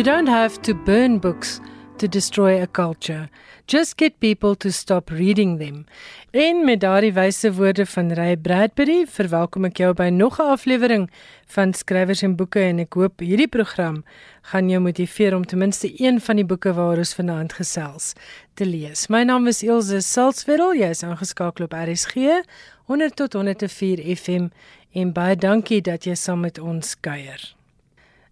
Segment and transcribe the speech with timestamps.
[0.00, 1.60] You don't have to burn books
[1.98, 3.28] to destroy a culture.
[3.66, 5.84] Just get people to stop reading them.
[6.30, 11.10] En met daardie wyse woorde van Ray Bradbury, verwelkom ek jou by nog 'n aflewering
[11.52, 14.02] van Skrywers en Boeke en ek hoop hierdie program
[14.42, 18.14] gaan jou motiveer om ten minste een van die boeke waaroor ons vanaand gesels
[18.54, 19.08] te lees.
[19.08, 22.40] My naam is Elsje Salzwetel, jy is aangeskakel op RSG
[22.88, 24.48] 100 tot 104 FM
[24.92, 27.59] en baie dankie dat jy saam met ons kuier.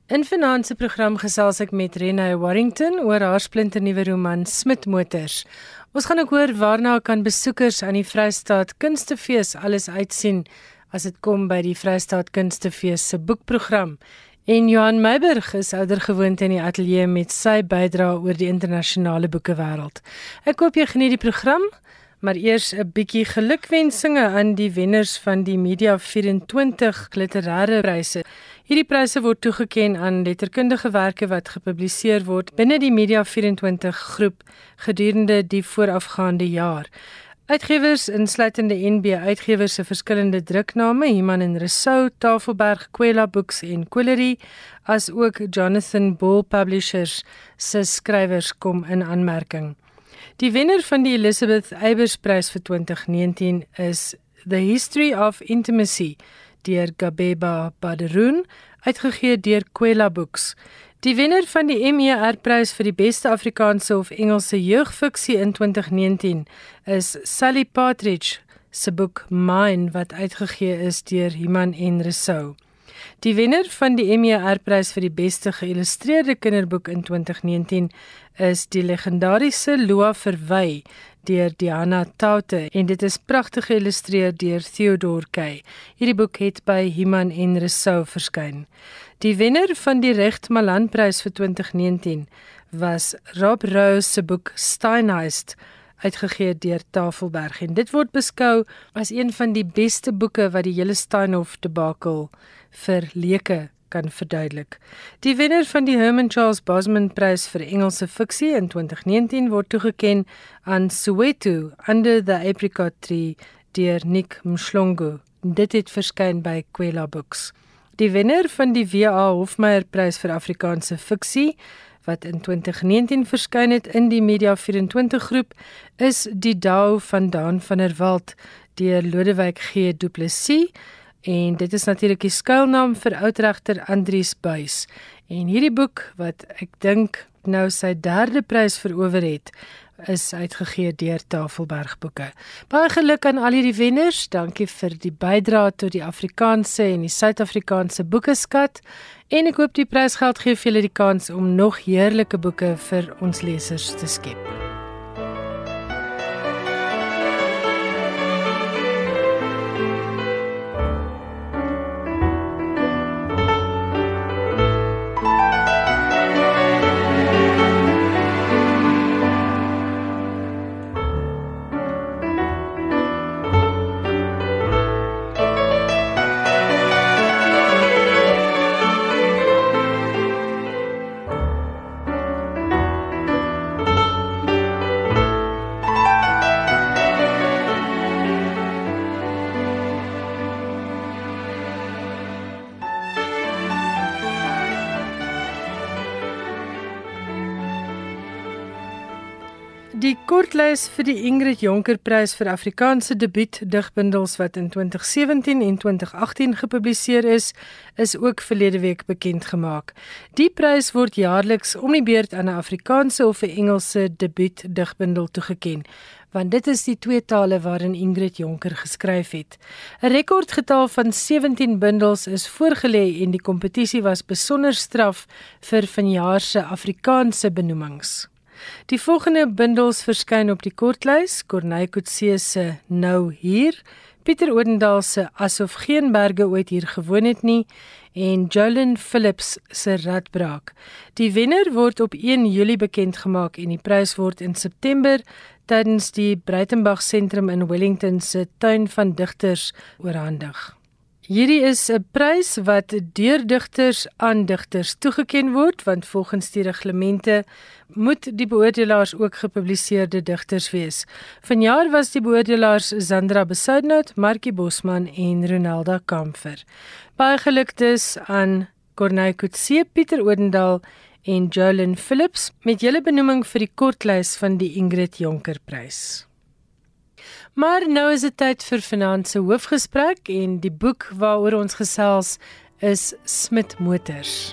[0.08, 5.42] In finansie program gesels ek met Renée Warrington oor haar splinternuwe roman Smit Motors.
[5.92, 10.46] Ons gaan ook hoor waarna kan besoekers aan die Vrystaat Kunstefees alles uitsien
[10.96, 13.98] as dit kom by die Vrystaat Kunstefees se boekprogram.
[14.48, 20.00] En Johan Meiburg is oudergewoonte in die ateljee met sy bydrae oor die internasionale boekewêreld.
[20.48, 21.68] Ek hoop jy geniet die program.
[22.20, 28.24] Maar eers 'n bietjie gelukwensinge aan die wenners van die Media 24 literêre pryse.
[28.64, 34.42] Hierdie pryse word toegekend aan letterkundige werke wat gepubliseer word binne die Media 24 groep
[34.76, 36.86] gedurende die voorafgaande jaar.
[37.46, 44.38] Uitgewers insluitende NB Uitgewers se verskillende drukname, Iman en Resou, Tafelberg, Kwela Books en Quillery,
[44.82, 47.24] as ook Jonathan Bull Publishers
[47.56, 49.76] se skrywers kom in aanmerking.
[50.38, 56.12] Die wenner van die Elizabeth Eybers Prys vir 2019 is The History of Intimacy
[56.62, 58.44] deur Gabeba Baderoon,
[58.86, 60.52] uitgegee deur Kwela Books.
[61.02, 66.46] Die wenner van die MER Prys vir die beste Afrikaanse of Engelse jeugfiksie in 2019
[66.86, 68.38] is Sally Partridge
[68.70, 72.54] se boek Mine wat uitgegee is deur Iman en Resou.
[73.26, 77.90] Die wenner van die MER Prys vir die beste geïllustreerde kinderboek in 2019
[78.38, 80.82] is die legendariese Loa Verwy
[81.28, 85.62] deur Diana Taute en dit is pragtig geïllustreer deur Theodore Kay.
[85.98, 88.66] Hierdie boek het by Human en Resou verskyn.
[89.24, 92.28] Die wenner van die Recht Malan Prys vir 2019
[92.70, 95.56] was Rob Rose se boek Steinheist
[96.04, 98.62] uitgegee deur Tafelberg en dit word beskou
[98.94, 102.28] as een van die beste boeke wat die hele Steinhof debakel
[102.70, 104.78] vir leuke kan verduidelik.
[105.24, 110.28] Die wenner van die Herman Charles Bosman Prys vir Engelse fiksie in 2019 word toegekend
[110.64, 113.36] aan Soweto Under the Apricot Tree
[113.72, 115.18] deur Nick Mshlongo.
[115.42, 117.52] Dit het verskyn by Kwela Books.
[117.98, 121.54] Die wenner van die WA Hofmeyer Prys vir Afrikaanse fiksie
[122.08, 125.52] wat in 2019 verskyn het in die Media 24 groep
[125.96, 128.34] is Die Dao van Daan van der Walt
[128.80, 130.70] deur Lodewyk G Du Plessis
[131.22, 134.86] en dit is natuurlik die skuilnaam vir oudregter Andrius Buys.
[135.28, 139.52] En hierdie boek wat ek dink nou sy derde prys verower het,
[140.06, 142.30] is uitgegee deur Tafelberg Boeke.
[142.70, 144.28] Baie geluk aan al hierdie wenners.
[144.30, 148.80] Dankie vir die bydrae tot die Afrikaanse en die Suid-Afrikaanse boekeskat.
[149.28, 153.12] En ek hoop die prysgeld gee vir julle die kans om nog heerlike boeke vir
[153.20, 154.57] ons lesers te skep.
[199.98, 205.78] Die kortlys vir die Ingrid Jonker Prys vir Afrikaanse debuut digbundels wat in 2017 en
[205.82, 207.48] 2018 gepubliseer is,
[207.98, 209.90] is ook verlede week bekend gemaak.
[210.38, 215.26] Die prys word jaarliks om die beurt aan 'n Afrikaanse of 'n Engelse debuut digbundel
[215.26, 215.88] toegekend,
[216.30, 219.58] want dit is die twee tale waarin Ingrid Jonker geskryf het.
[220.02, 225.26] 'n Rekordgetal van 17 bundels is voorgelê en die kompetisie was besonder straf
[225.60, 228.28] vir vanjaar se Afrikaanse benoemings.
[228.86, 233.82] Die volgende bundels verskyn op die kortlys: Corneille Coetzee se Nou hier,
[234.22, 237.66] Pieter Odendaal se Asof geen berge ooit hier gewoon het nie
[238.12, 240.72] en Jolyn Phillips se Radbraak.
[241.14, 245.22] Die wenner word op 1 Julie bekend gemaak en die prys word in September
[245.64, 250.77] tydens die Breitenberg Sentrum in Wellington se tuin van digters oorhandig.
[251.28, 257.44] Hierdie is 'n prys wat deur digters aan digters toegekend word want volgens die reglemente
[257.92, 261.04] moet die beoordelaars ook gepubliseerde digters wees.
[261.42, 266.64] Vanjaar was die beoordelaars Sandra Besuidnout, Markie Bosman en Ronalda Kamfer.
[267.16, 270.80] Baie geluk dus aan Corneille Coetzee, Pieter Odendaal
[271.22, 276.27] en Jolyn Phillips met julle benoeming vir die kortlys van die Ingrid Jonker Prys.
[277.58, 282.36] Maar nou is dit tyd vir vanaand se hoofgesprek en die boek waaroor ons gesels
[282.86, 284.52] is Smit Motors.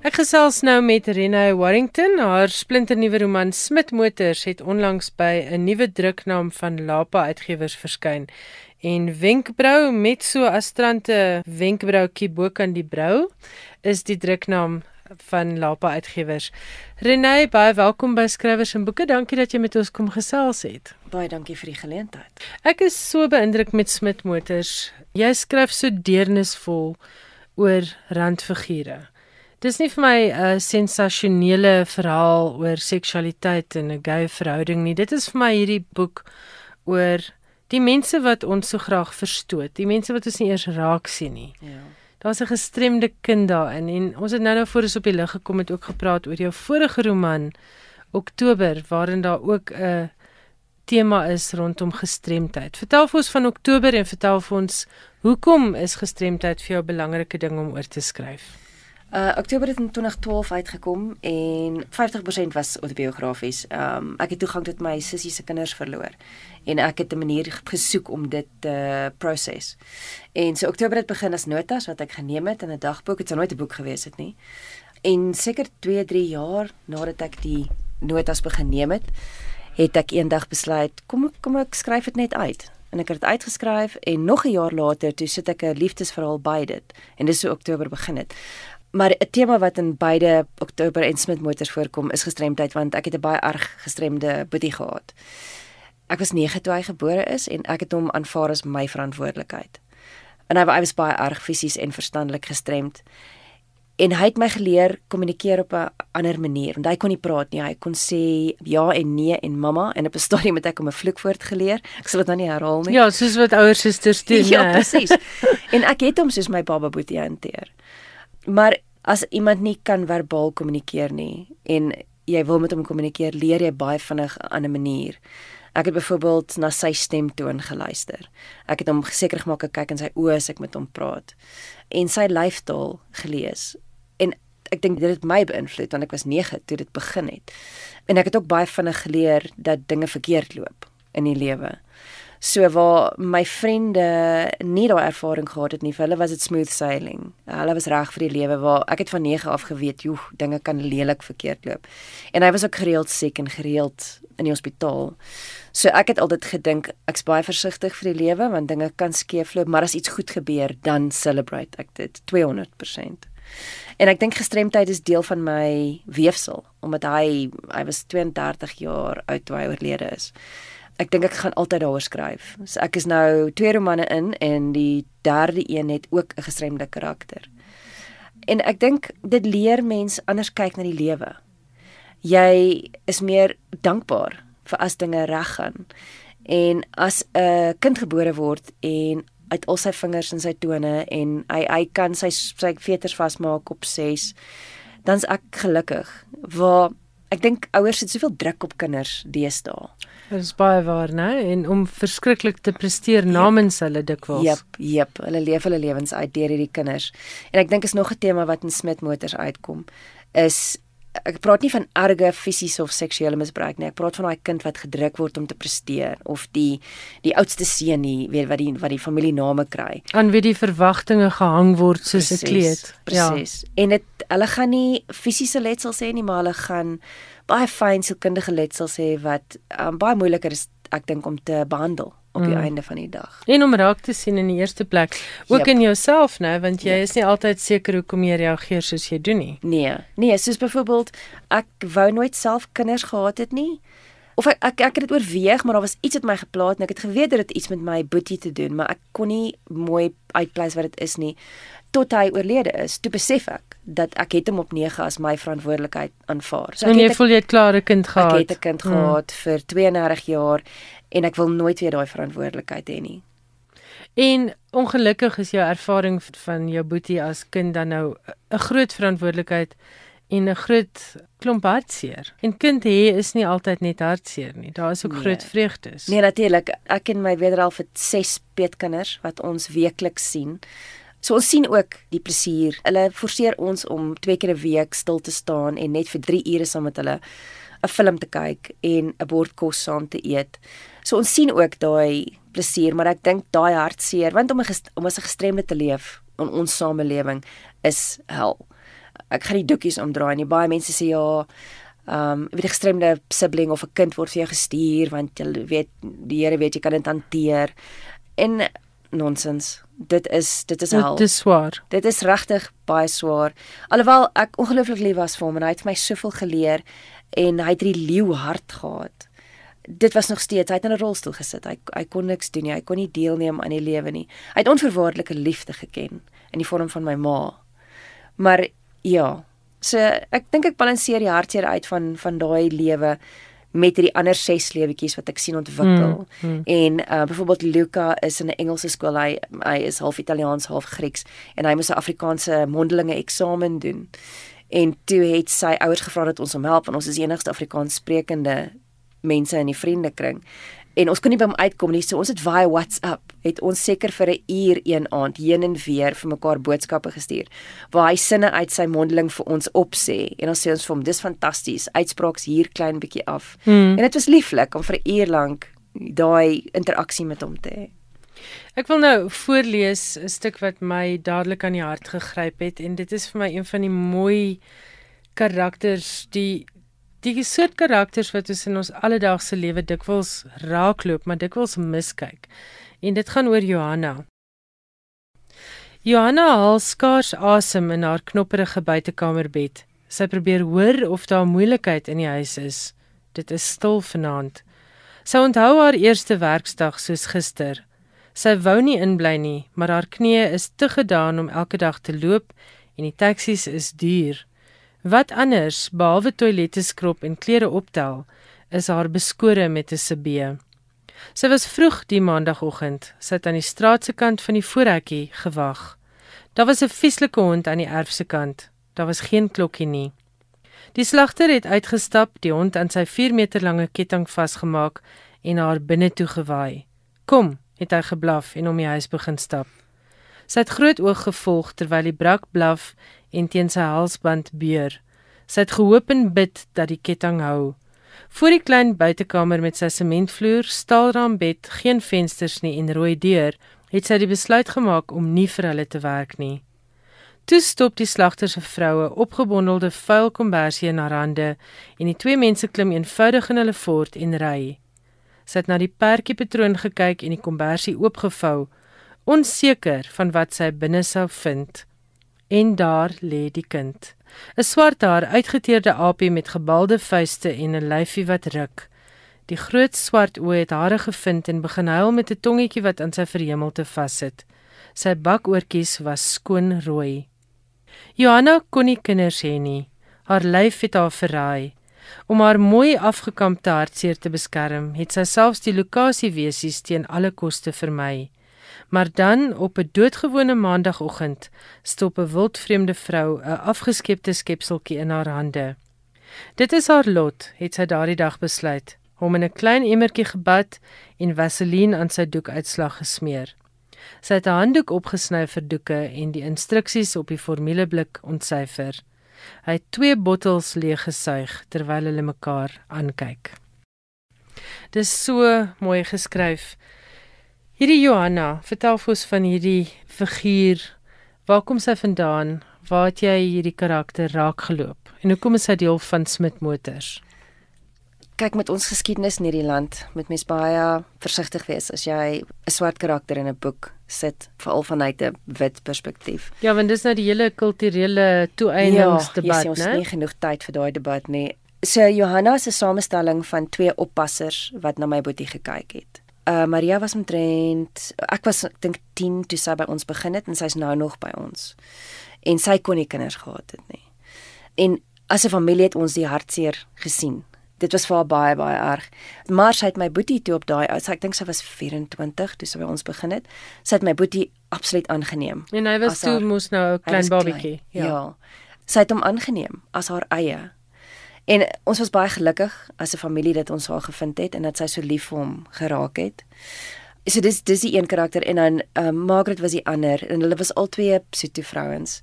[0.00, 2.16] Ek gesels nou met Renée Warrington.
[2.16, 8.30] Haar splinternuwe roman Smit Motors het onlangs by 'n nuwe druknaam van Lapa Uitgewers verskyn.
[8.80, 13.28] En Wenkbrau met so astrante Wenkbroukie bo kan die brou
[13.82, 14.82] is die druknaam
[15.16, 16.50] van Lapa Uitgewers.
[16.96, 19.06] Renée, baie welkom by Skrywers en Boeke.
[19.06, 20.94] Dankie dat jy met ons kom gesels het.
[21.12, 22.44] Baie dankie vir die geleentheid.
[22.68, 24.92] Ek is so beïndruk met Smit Motors.
[25.18, 26.94] Jy skryf so deernisvol
[27.60, 29.08] oor randfigure.
[29.62, 34.94] Dis nie vir my 'n uh, sensasionele verhaal oor seksualiteit en 'n gay verhouding nie.
[34.94, 36.24] Dit is vir my hierdie boek
[36.84, 37.20] oor
[37.68, 41.32] die mense wat ons so graag verstoot, die mense wat ons nie eers raak sien
[41.32, 41.52] nie.
[41.60, 42.01] Ja.
[42.22, 45.58] Daar's 'n gestremde kind daarin en ons het nou-nou voor ons op die lig gekom
[45.58, 47.52] het ook gepraat oor jou vorige roman
[48.10, 50.10] Oktober waarin daar ook 'n
[50.84, 52.76] tema is rondom gestremdheid.
[52.76, 54.86] Vertel vir ons van Oktober en vertel vir ons
[55.20, 58.42] hoekom is gestremdheid vir jou 'n belangrike ding om oor te skryf?
[59.12, 63.66] Uh Oktober het in 2012 uitgekom en 50% was autobiografies.
[63.68, 66.10] Um ek het toegang tot my sussie se kinders verloor
[66.64, 69.76] en ek het 'n manier gesoek om dit te proses.
[70.32, 73.18] En so Oktober het begin as notas wat ek geneem het in 'n dagboek.
[73.18, 74.36] Dit sou nooit 'n boek gewees het nie.
[75.02, 77.66] En seker 2, 3 jaar nadat ek die
[77.98, 79.04] notas begin neem het,
[79.74, 82.70] het ek eendag besluit, kom ek kom ek skryf dit net uit.
[82.92, 86.38] En ek het dit uitgeskryf en nog 'n jaar later toe sit ek 'n liefdesverhaal
[86.38, 86.82] by dit
[87.16, 88.34] en dis so Oktober begin het.
[88.90, 93.04] Maar 'n tema wat in beide Oktober en Smit Motors voorkom is gestremdheid want ek
[93.04, 95.12] het 'n baie erg gestremde boetie gehad.
[96.12, 99.80] Ek was 9 toe hy gebore is en ek het hom aanvaar as my verantwoordelikheid.
[100.52, 103.00] En hy, hy was baie erg fisies en verstandelik gestremd.
[104.02, 107.50] En hy het my geleer kommunikeer op 'n ander manier want hy kon nie praat
[107.52, 107.62] nie.
[107.62, 110.88] Hy kon sê ja en nee en mamma en op 'n stadium het ek hom
[110.88, 111.80] 'n vloekwoord geleer.
[111.98, 112.94] Ek sal dit nou nie herhaal nie.
[112.94, 114.44] Ja, soos wat ouers susters doen.
[114.44, 115.10] ja, presies.
[115.72, 117.72] en ek het hom soos my baba boetie hanteer.
[118.46, 121.92] Maar as iemand nie kan verbaal kommunikeer nie en
[122.24, 125.18] jy wil met hom kommunikeer, leer jy baie vinnig 'n ander manier.
[125.72, 128.28] Ek het byvoorbeeld na sy stemtoon geluister.
[128.68, 131.32] Ek het hom seker gemaak ek kyk in sy oë as ek met hom praat
[131.92, 133.72] en sy lyfstaal gelees.
[134.20, 134.34] En
[134.72, 137.54] ek dink dit het my beïnvloed want ek was 9 toe dit begin het.
[138.08, 141.76] En ek het ook baie vinnig geleer dat dinge verkeerd loop in die lewe.
[142.42, 146.72] So waar my vriende nie daai ervaring gehad het nie, vir hulle was dit smooth
[146.74, 147.28] sailing.
[147.46, 150.58] Hulle was reg vir die lewe waar ek het van 9 af geweet, joh, dinge
[150.58, 151.86] kan lelik verkeerd loop.
[152.34, 154.08] En hy was ook gereeld siek en gereeld
[154.42, 155.12] in die hospitaal.
[155.72, 159.70] So ek het altyd gedink ek's baie versigtig vir die lewe want dinge kan skeefloop,
[159.70, 163.28] maar as iets goed gebeur, dan celebrate ek dit 200%.
[164.00, 169.22] En ek dink gestremdheid is deel van my weefsel omdat hy hy was 32 jaar
[169.26, 170.32] oud toe hy oorlede is
[171.02, 172.56] ek dink ek gaan altyd daaroor skryf.
[172.64, 176.86] So ek is nou twee romane in en die derde een het ook 'n gestremde
[176.86, 177.48] karakter.
[178.46, 181.36] En ek dink dit leer mense anders kyk na die lewe.
[182.22, 184.38] Jy is meer dankbaar
[184.70, 185.86] vir as dinge reg gaan.
[186.46, 191.44] En as 'n kind gebore word en uit al sy vingers en sy tone en
[191.52, 194.34] hy hy kan sy sy veters vasmaak op 6,
[195.04, 196.08] dan's ek gelukkig.
[196.56, 196.90] Waar
[197.32, 199.88] ek dink ouers het soveel druk op kinders deesdae.
[200.30, 201.28] Dit is baie waar, né?
[201.52, 203.88] En om verskriklik te presteer namens yep.
[203.88, 204.44] hulle dikwels.
[204.46, 207.10] Jep, jep, hulle leef hulle lewens uit deur hierdie kinders.
[207.52, 209.84] En ek dink is nog 'n tema wat in Smit Motors uitkom
[210.32, 210.78] is
[211.28, 213.90] ek praat nie van erge fisiese of seksuele misbruik nie.
[213.90, 216.80] Ek praat van daai kind wat gedruk word om te presteer of die
[217.26, 220.02] die oudste seun nie, weet wat die wat die familiename kry.
[220.16, 222.94] Aan wie die verwagtinge gehang word soos 'n kleed.
[223.04, 223.62] Presies.
[223.62, 223.82] Ja.
[223.82, 227.00] En dit hulle gaan nie fisiese letsels hê nie, maar hulle gaan
[227.46, 232.12] baie fyn sielkundige letsels hê wat um, baie moeiliker is ek dink om te behandel
[232.32, 232.62] op die mm.
[232.62, 233.42] einde van die dag.
[233.46, 235.66] En om raak te sien in die eerste plek, ook yep.
[235.74, 237.08] in jouself, né, want jy yep.
[237.08, 239.56] is nie altyd seker hoe kom jy reageer soos jy doen nie.
[239.60, 241.12] Nee, nee, soos byvoorbeeld
[241.52, 243.80] ek wou nooit self kinders gehad het nie.
[244.40, 246.86] Of ek ek, ek het dit oorweeg, maar daar was iets wat my geplaas en
[246.88, 249.52] ek het geweet dit het iets met my boetie te doen, maar ek kon nie
[249.68, 251.36] mooi uitpleis wat dit is nie
[251.92, 252.96] tot hy oorlede is.
[253.04, 256.76] Toe besef ek dat ek het hom op 9 as my verantwoordelikheid aanvaar.
[256.78, 258.32] So ek en jy voel jy het klaar 'n kind gehad.
[258.32, 258.92] Ek het 'n kind hmm.
[258.92, 260.60] gehad vir 32 jaar
[261.12, 263.20] en ek wil nooit weer daai verantwoordelikheid hê nie.
[264.14, 268.16] En ongelukkig is jou ervaring van jou boetie as kind dan nou
[268.50, 269.74] 'n groot verantwoordelikheid
[270.28, 272.34] en 'n groot klomp hartseer.
[272.40, 274.72] En kind hê is nie altyd net hartseer nie.
[274.72, 275.20] Daar is ook nee.
[275.20, 276.06] groot vreugdes.
[276.06, 276.74] Nee, natuurlik.
[276.84, 280.60] Ek en my wederal vir 6 peetkinders wat ons weekliks sien.
[281.20, 282.78] So ons sien ook die plesier.
[282.82, 286.42] Hulle forceer ons om twee keer 'n week stil te staan en net vir 3
[286.54, 287.20] ure saam met hulle
[287.82, 290.58] 'n film te kyk en 'n bord kos saam te eet.
[291.02, 294.66] So ons sien ook daai plesier, maar ek dink daai hartseer want om 'n
[294.96, 297.44] om as 'n gestremde te leef in ons samelewing
[297.82, 298.58] is hel.
[299.30, 300.44] Ek gaan nie doekies omdraai nie.
[300.44, 301.46] Baie mense sê ja,
[302.06, 305.66] ehm um, weet 'n gestremde sibling of 'n kind word vir jou gestuur want jy
[305.66, 307.72] weet die Here weet jy kan dit hanteer.
[308.36, 308.62] En
[309.10, 309.82] nonsens.
[309.96, 311.16] Dit is dit is hel.
[311.16, 311.82] Dit is swaar.
[311.88, 313.52] Dit is regtig baie swaar.
[313.88, 316.82] Alhoewel ek ongelooflik lief was vir hom en hy het my soveel geleer
[317.30, 319.28] en hy het die leeu hart gehad
[319.88, 321.64] dit was nog steeds hy het in 'n rolstoel gesit.
[321.64, 322.72] Hy hy kon niks doen nie.
[322.72, 324.28] Hy kon nie deelneem aan die lewe nie.
[324.54, 327.54] Hy het onverwaarlike liefde geken in die vorm van my ma.
[328.36, 328.68] Maar
[329.00, 329.44] ja,
[329.80, 329.98] so
[330.30, 333.18] ek dink ek balanseer die hartseer uit van van daai lewe
[333.72, 336.26] met hierdie ander ses lewetjies wat ek sien ontwikkel.
[336.42, 336.60] Mm, mm.
[336.64, 339.16] En uh byvoorbeeld Luca is in 'n Engelse skool.
[339.16, 341.24] Hy hy is half Italiaans, half Grieks
[341.54, 344.08] en hy moet 'n Afrikaanse mondelinge eksamen doen.
[344.68, 347.50] En toe het sy ouers gevra dat ons hom help want ons is die enigste
[347.50, 348.72] Afrikaans sprekende
[349.22, 350.42] mense in die vriendekring.
[350.94, 353.80] En ons kon nie by hom uitkom nie so ons het via WhatsApp het ons
[353.80, 357.46] seker vir 'n uur een aand heen en weer vir mekaar boodskappe gestuur
[357.90, 361.04] waar hy sinne uit sy mondeling vir ons opsê en ons sê ons vir hom
[361.04, 363.56] dis fantasties uitspraaks hier klein bietjie af.
[363.64, 363.96] Hmm.
[363.96, 367.90] en dit was lieflik om vir 'n uur lank daai interaksie met hom te hê.
[368.76, 372.94] Ek wil nou voorlees 'n stuk wat my dadelik aan die hart gegryp het en
[372.94, 374.60] dit is vir my een van die mooi
[375.34, 376.66] karakters die
[377.22, 382.48] die soort karakters wat ons in ons alledaagse lewe dikwels raakloop, maar dikwels miskyk.
[383.00, 384.24] En dit gaan oor Johanna.
[386.02, 389.84] Johanna haal skaars asem in haar knopperige buitekamerbed.
[390.10, 392.80] Sy probeer hoor of daar moeilikheid in die huis is.
[393.38, 394.64] Dit is stil vanaand.
[395.22, 397.84] Sy onthou haar eerste werksdag soos gister.
[398.34, 402.16] Sy wou nie inbly nie, maar haar knieë is te gedaan om elke dag te
[402.16, 402.50] loop
[402.98, 404.42] en die taksies is duur.
[405.02, 408.20] Wat anders behalwe toilette skrob en klere optel
[408.70, 410.56] is haar beskore met 'n CB.
[411.34, 415.98] Sy was vroeg die maandagooggend, sit aan die straat se kant van die voorhekkie gewag.
[416.52, 418.70] Daar was 'n vieslike hond aan die erf se kant.
[418.92, 420.12] Daar was geen klokkie nie.
[420.92, 425.00] Die slagter het uitgestap, die hond aan sy 4 meter lange ketting vasgemaak
[425.42, 426.86] en haar binne toe gewaai.
[427.24, 429.81] "Kom," het hy geblaf en om die huis begin stap.
[430.52, 432.90] Sy het groot oog gevolg terwyl die brak blaf
[433.32, 434.98] en teen sy halsband beur.
[435.48, 437.72] Sy het gehoop en bid dat die ketting hou.
[438.36, 443.56] Voor die klein buitekamer met sy sementvloer, staalraambed, geen vensters nie en rooi deur,
[443.94, 446.60] het sy die besluit gemaak om nie vir hulle te werk nie.
[447.48, 451.48] Toe stop die slagter se vroue opgebondelde vuil kombersie in haar hande
[451.96, 454.76] en die twee mense klim eenvoudig in hulle fort en ry.
[455.48, 458.68] Sy het na die pertjie patroon gekyk en die kombersie oopgevou,
[459.24, 461.84] onseker van wat sy binne sou vind
[462.52, 464.14] en daar lê die kind.
[464.56, 468.88] 'n Swart haar uitgeteerde aapie met gebalde vuiste en 'n lyfie wat ruk.
[469.46, 473.12] Die groot swart oë het hare gevind en begin huil met 'n tongetjie wat aan
[473.12, 474.44] sy verhemelte vassit.
[474.94, 477.28] Sy bakoortjies was skoon rooi.
[478.14, 479.88] Johanna kon nie kinders hê nie.
[480.22, 481.72] Haar lyf het haar verraai.
[482.26, 487.72] Om haar mooi afgekampte hartseer te beskerm, het sy selfs die lokasiewesies teen alle koste
[487.72, 488.30] vermy.
[488.92, 491.50] Maar dan op 'n doodgewone maandagooggend
[491.82, 495.76] stop 'n wildvreemde vrou 'n afgeskepte skepseltjie in haar hande.
[496.54, 500.78] Dit is haar lot, het sy daardie dag besluit, hom in 'n klein emmertjie gebad
[501.16, 503.54] en vaseline aan sy doekuitslag gesmeer.
[504.20, 509.00] Sy het 'n handdoek opgesny vir doeke en die instruksies op die formuleblik ontsyfer.
[509.64, 513.52] Hy het twee bottels leeg gesuig terwyl hulle mekaar aankyk.
[514.90, 516.76] Dis so mooi geskryf.
[517.80, 520.82] Hierdie Johanna, vertel vir ons van hierdie figuur.
[521.48, 522.58] Waar kom sy vandaan?
[522.90, 525.08] Waar het jy hierdie karakter raak geloop?
[525.24, 527.22] En hoekom is sy deel van Smit Motors?
[528.36, 530.84] Kyk met ons geskiedenis in hierdie land, moet mens baie
[531.24, 535.82] versigtig wees as jy 'n swart karakter in 'n boek sit, veral vanuit 'n wit
[535.82, 536.52] perspektief.
[536.60, 539.78] Ja, want dis nou die hele kulturele toeëningsdebat, ja, né?
[539.78, 541.56] Ja, ons nie genoeg tyd vir daai debat nie.
[541.82, 546.98] So Johanna se samestelling van twee oppassers wat na my boetie gekyk het uh Maria
[546.98, 550.74] was omtrent ek was ek dink 10 toe sy by ons begin het en sy's
[550.74, 551.74] nou nog by ons.
[552.42, 554.02] En sy kon nie kinders gehad het nie.
[554.74, 557.44] En as 'n familie het ons die hartseer gesien.
[557.78, 559.08] Dit was vir haar baie baie erg.
[559.46, 562.78] Maar sy het my boetie toe op daai ek dink sy was 24 toe sy
[562.78, 563.46] by ons begin het.
[563.82, 565.64] Sy het my boetie absoluut aangeneem.
[565.72, 567.80] En hy was toe mos nou 'n klein babatjie.
[567.90, 568.04] Ja.
[568.04, 568.36] ja.
[568.86, 570.72] Sy het hom aangeneem as haar eie.
[571.44, 574.76] En ons was baie gelukkig as 'n familie dat ons haar gevind het en dat
[574.76, 576.44] sy so lief vir hom geraak het.
[577.24, 580.56] So dis dis die een karakter en dan um, Margaret was die ander en hulle
[580.56, 582.22] was albei pseudo vrouens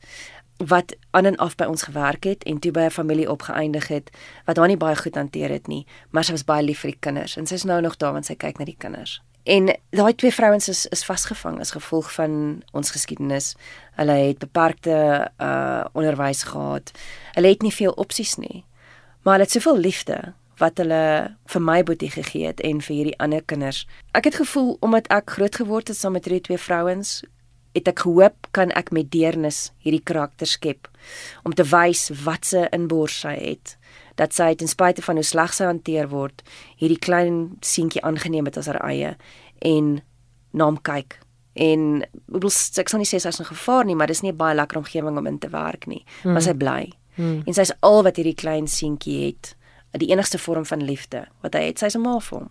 [0.57, 4.09] wat aan en af by ons gewerk het en toe by 'n familie opgeëindig het
[4.45, 6.99] wat haar nie baie goed hanteer het nie, maar sy was baie lief vir die
[6.99, 9.21] kinders en sy's nou nog daar want sy kyk na die kinders.
[9.43, 13.55] En daai twee vrouens is is vasgevang as gevolg van ons geskiedenis.
[13.91, 16.91] Hulle het beperkte uh onderwys gehad.
[17.33, 18.65] Hulle het nie veel opsies nie.
[19.23, 23.19] Maar hulle het soveel liefde wat hulle vir my boetie gegee het en vir hierdie
[23.19, 23.85] ander kinders.
[24.11, 27.21] Ek het gevoel omdat ek groot geword het saam met hierdie twee vrouens,
[27.77, 30.89] het ek gehoop kan ek met deernis hierdie karakter skep
[31.45, 33.75] om te wys wat se inbors sy het
[34.19, 36.41] dat sy ten spyte van hoe sleg sy hanteer word
[36.81, 39.15] hierdie klein seentjie aangeneem het as haar eie
[39.65, 39.99] en
[40.51, 41.19] na hom kyk
[41.59, 44.41] en ek wil ek sal nie sê sy's in gevaar nie maar dis nie 'n
[44.41, 46.33] baie lekker omgewing om in te werk nie hmm.
[46.33, 47.43] maar sy bly hmm.
[47.45, 49.55] en sy's al wat hierdie klein seentjie het
[49.99, 52.49] die enigste vorm van liefde wat hy het sy's 'n ma vir hom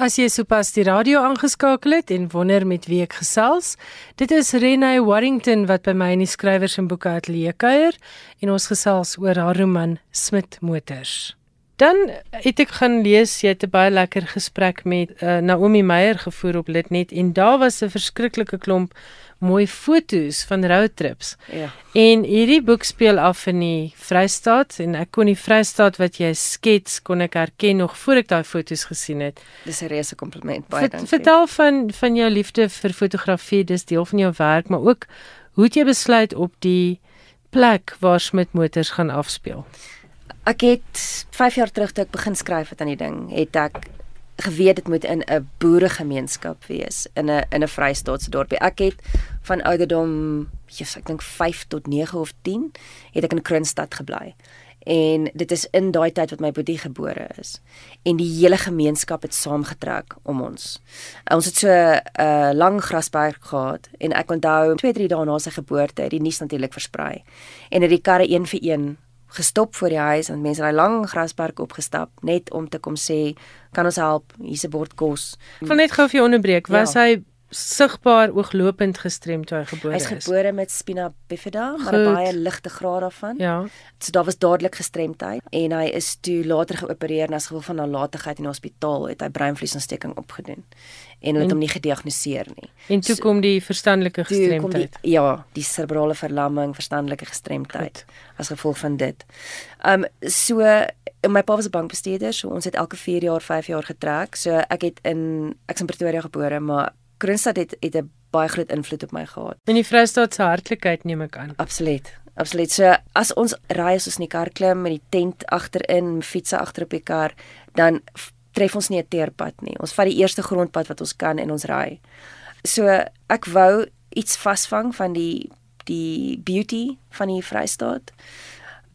[0.00, 3.74] As jy sopas die radio aangeskakel het en wonder met wie ek gesels,
[4.16, 7.98] dit is Renée Warrington wat by my in die skrywers en boeke ateljee kuier
[8.40, 11.36] en ons gesels oor haar roman Smit Motors.
[11.76, 16.16] Dan het ek gaan lees jy het 'n baie lekker gesprek met uh, Naomi Meyer
[16.16, 18.94] gevoer op Litnet en daar was 'n verskriklike klomp
[19.42, 21.34] mooi fotos van roadtrips.
[21.52, 21.68] Ja.
[21.98, 26.32] En hierdie boek speel af in die Vrystaat en ek kon die Vrystaat wat jy
[26.38, 29.42] skets kon ek herken nog voor ek daai fotos gesien het.
[29.66, 31.08] Dis 'n reuse kompliment baie dankie.
[31.08, 35.06] Vertel van van jou liefde vir fotografie, dis deel van jou werk, maar ook
[35.54, 37.00] hoe het jy besluit op die
[37.50, 39.66] plek waar Smit Motors gaan afspeel?
[40.44, 43.86] Ek het 5 jaar terug toe ek begin skryf het aan die ding, het ek
[44.42, 48.58] geweet dit moet in 'n boeregemeenskap wees in 'n in 'n Vrystaatse dorpie.
[48.58, 48.98] Ek het
[49.42, 52.72] van ouderdom, Jesus, ek dink 5 tot 9 of 10
[53.12, 54.34] het ek in Kroonstad gebly.
[54.82, 57.60] En dit is in daai tyd wat my boetie gebore is.
[58.02, 60.80] En die hele gemeenskap het saamgetrek om ons.
[61.30, 65.38] Ons het so 'n uh, lang grasberg gehad en ek onthou 2, 3 dae na
[65.38, 67.22] sy geboorte het die nuus natuurlik versprei.
[67.70, 68.98] En het die karre een vir een
[69.32, 72.96] gestop voor die huis en mense het daai lang grasperk opgestap net om te kom
[73.00, 73.34] sê
[73.72, 75.36] kan ons help hier's 'n bord kos.
[75.62, 76.68] Ek wil net gou vir jou onderbreek.
[76.68, 77.00] Was ja.
[77.00, 80.06] hy sigbaar ooglopend gestremd toe hy gebore is?
[80.06, 83.34] Hy's gebore met spina bifida, maar 'n baie ligte graad daarvan.
[83.38, 83.66] Ja.
[83.98, 87.76] So daar was dadelik gestremdheid en hy is toe later geopereer en as gevolg van
[87.76, 90.64] nalatigheid in die hospitaal het hy breinvliesontsteking opgedoen
[91.22, 92.70] en hulle het hom nie gediagnoseer nie.
[92.88, 94.98] En toe so, kom die verstandelike gestremdheid.
[95.02, 98.16] Die, ja, die serebrale verlamming, verstandelike gestremdheid Goed.
[98.42, 99.24] as gevolg van dit.
[99.86, 100.58] Um so
[101.28, 104.34] my pa was 'n bankbestuurder, so ons het elke 4 jaar, 5 jaar getrek.
[104.34, 108.70] So ek het in ek's in Pretoria gebore, maar Kroonstad het het 'n baie groot
[108.70, 109.56] invloed op my gehad.
[109.64, 111.52] In die Vrystaat se hartlikheid neem ek aan.
[111.56, 112.12] Absoluut.
[112.34, 112.72] Absoluut.
[112.72, 116.58] So as ons ry as ons in die kar klim met die tent agterin, fietsse
[116.58, 117.34] agter op die kar,
[117.74, 118.00] dan
[118.52, 119.78] tref ons nie 'n teerpad nie.
[119.80, 122.00] Ons vat die eerste grondpad wat ons kan en ons ry.
[122.64, 122.86] So
[123.28, 125.50] ek wou iets vasvang van die
[125.84, 128.12] die beauty van die Vrystaat.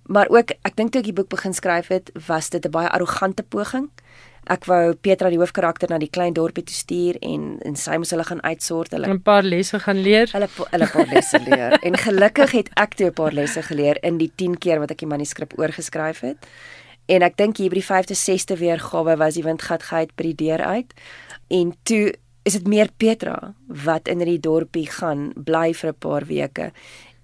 [0.08, 2.89] Maar ook ek dink toe ek die boek begin skryf het, was dit 'n baie
[2.89, 3.89] arrogante poging.
[4.48, 8.10] Ek wou Petra die hoofkarakter na die klein dorpie toe stuur en en sy moes
[8.10, 10.30] hulle gaan uitsort, hulle 'n paar lesse gaan leer.
[10.32, 11.80] Hulle hulle 'n paar lesse leer.
[11.88, 14.98] en gelukkig het ek toe 'n paar lesse geleer in die 10 keer wat ek
[14.98, 16.48] die manuskrip oorgeskryf het.
[17.08, 20.39] En ek dink hier by die 5de 6de weergawe was die windgat gehad by die
[20.46, 20.93] deur uit.
[21.48, 22.13] En toe
[22.48, 26.72] is dit meer Petra wat in hierdie dorpie gaan bly vir 'n paar weke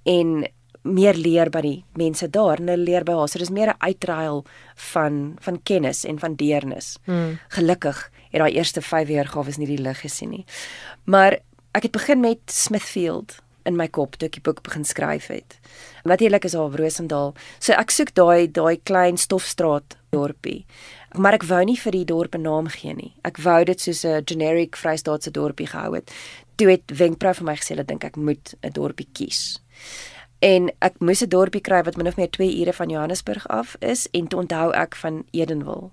[0.04, 0.48] en
[0.84, 3.28] meer leer by die mense daar en hulle leer by haar.
[3.28, 6.98] So dis meer 'n uitruil van van kennis en van deernis.
[7.06, 7.40] Hmm.
[7.50, 10.46] Gelukkig het daai eerste 5 weergawe nie die lig gesien nie.
[11.04, 11.40] Maar
[11.72, 15.58] ek het begin met Smithfield in my kop toe ek die boek begin skryf het.
[16.04, 17.34] Natuurlik is daar Rosendal.
[17.60, 20.66] So ek soek daai daai klein stofstraat dorpie.
[21.16, 23.14] Maar ek wou nie vir die dorp 'n naam gee nie.
[23.24, 26.12] Ek wou dit soos 'n generic Vrystaatse dorpie gehou het.
[26.58, 29.60] Toe het Wenkbrou vir my gesê dat dink ek moet 'n dorpie kies.
[30.42, 33.76] En ek moes 'n dorpie kry wat min of meer 2 ure van Johannesburg af
[33.80, 35.92] is en toe onthou ek van Edenville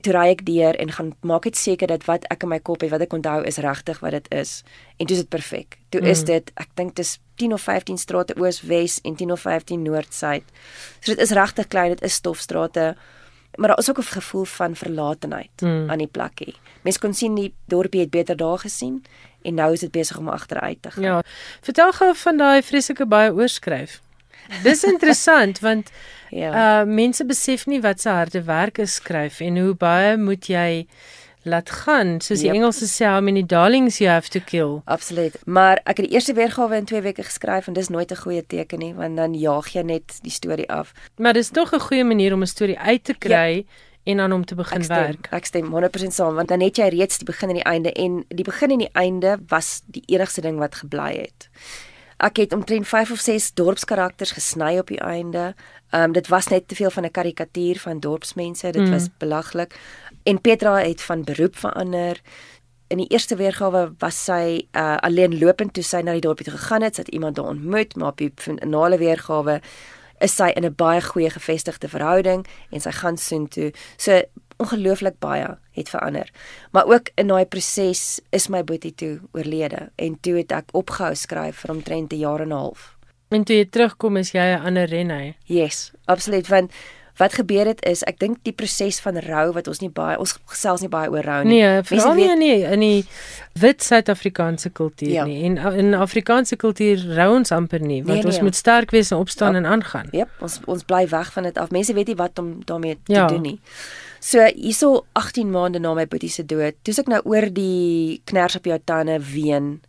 [0.00, 2.80] toe ry ek deur en gaan maak dit seker dat wat ek in my kop
[2.84, 4.62] het, wat ek onthou is regtig wat dit is.
[4.96, 5.78] En toe is dit perfek.
[5.88, 6.06] Toe mm.
[6.12, 9.82] is dit, ek dink dis 10 of 15 strate oos wes en 10 of 15
[9.82, 10.44] noord suid.
[11.00, 12.94] So dit is regtig klein, dit is stofstrate.
[13.56, 15.90] Maar daar is ook 'n gevoel van verlatenheid mm.
[15.90, 16.54] aan die plekkie.
[16.82, 19.04] Mense kon sien die dorpie het beter dae gesien
[19.42, 21.02] en nou is dit besig om agteruit te gaan.
[21.02, 21.22] Ja.
[21.60, 24.00] Vertel gou van daai vreeslike baie oorskryf.
[24.62, 25.90] Dis interessant want
[26.30, 26.80] ja.
[26.82, 30.86] Uh mense besef nie wat se harde werk is skryf en hoe baie moet jy
[31.46, 32.54] laat gaan, soos die Yep.
[32.56, 34.80] Engelse sê, how many darlings you have to kill.
[34.84, 35.36] Absoluut.
[35.46, 38.42] Maar ek het die eerste weergawe in 2 weke geskryf en dis nooit 'n goeie
[38.46, 40.92] teken nie, want dan jaag jy net die storie af.
[41.18, 43.64] Maar dis tog 'n goeie manier om 'n storie uit te kry
[44.04, 45.28] en aan hom te begin Ek stem, werk.
[45.30, 48.24] ek stem 100% saam want dan het jy reeds die begin en die einde en
[48.28, 51.48] die begin en die einde was die enigste ding wat gebly het.
[52.16, 55.54] Ek het omtrent 5 of 6 dorpskarakters gesny op die einde.
[55.90, 58.70] Ehm um, dit was net te veel van 'n karikatuur van dorpsmense.
[58.70, 58.86] Dit Mm.
[58.86, 58.92] mm.
[58.92, 59.80] was belaglik.
[60.22, 62.20] En Petra het van beroep verander.
[62.88, 66.54] In die eerste weergawe was sy uh, alleen lopend toe sy na die dorpie toe
[66.58, 69.60] gegaan het, sy het iemand daar ontmoet, maar op die finale weergawe
[70.18, 73.72] is sy in 'n baie goeie gevestigde verhouding en sy gaan soontoe.
[73.96, 74.22] So
[74.56, 76.30] ongelooflik baie het verander.
[76.72, 81.14] Maar ook in daai proses is my boetie toe oorlede en toe het ek opgehou
[81.14, 82.96] skryf vir omtrent 'n jaar en 'n half.
[83.28, 85.36] En toe jy terugkom is jy 'n ander Renay.
[85.44, 86.72] Yes, absoluut want
[87.18, 90.34] wat gebeur het is ek dink die proses van rou wat ons nie baie ons
[90.46, 91.62] gesels nie baie oor rou nie.
[91.62, 93.04] Nee, veral nie in die in die
[93.60, 95.24] wit Suid-Afrikaanse kultuur Ja.
[95.24, 95.44] nie.
[95.44, 98.42] En in Afrikaanse kultuur rou ons amper nie, want Nee, ons nee.
[98.44, 99.58] moet sterk wees en opstaan Ja.
[99.58, 100.08] en aangaan.
[100.12, 101.70] Jep, ons ons bly weg van dit af.
[101.70, 103.26] Mense weet nie wat om daarmee te Ja.
[103.26, 103.60] doen nie.
[104.20, 108.56] So hierso 18 maande na my boetie se dood, toe's ek nou oor die kners
[108.56, 109.80] op jou tande ween.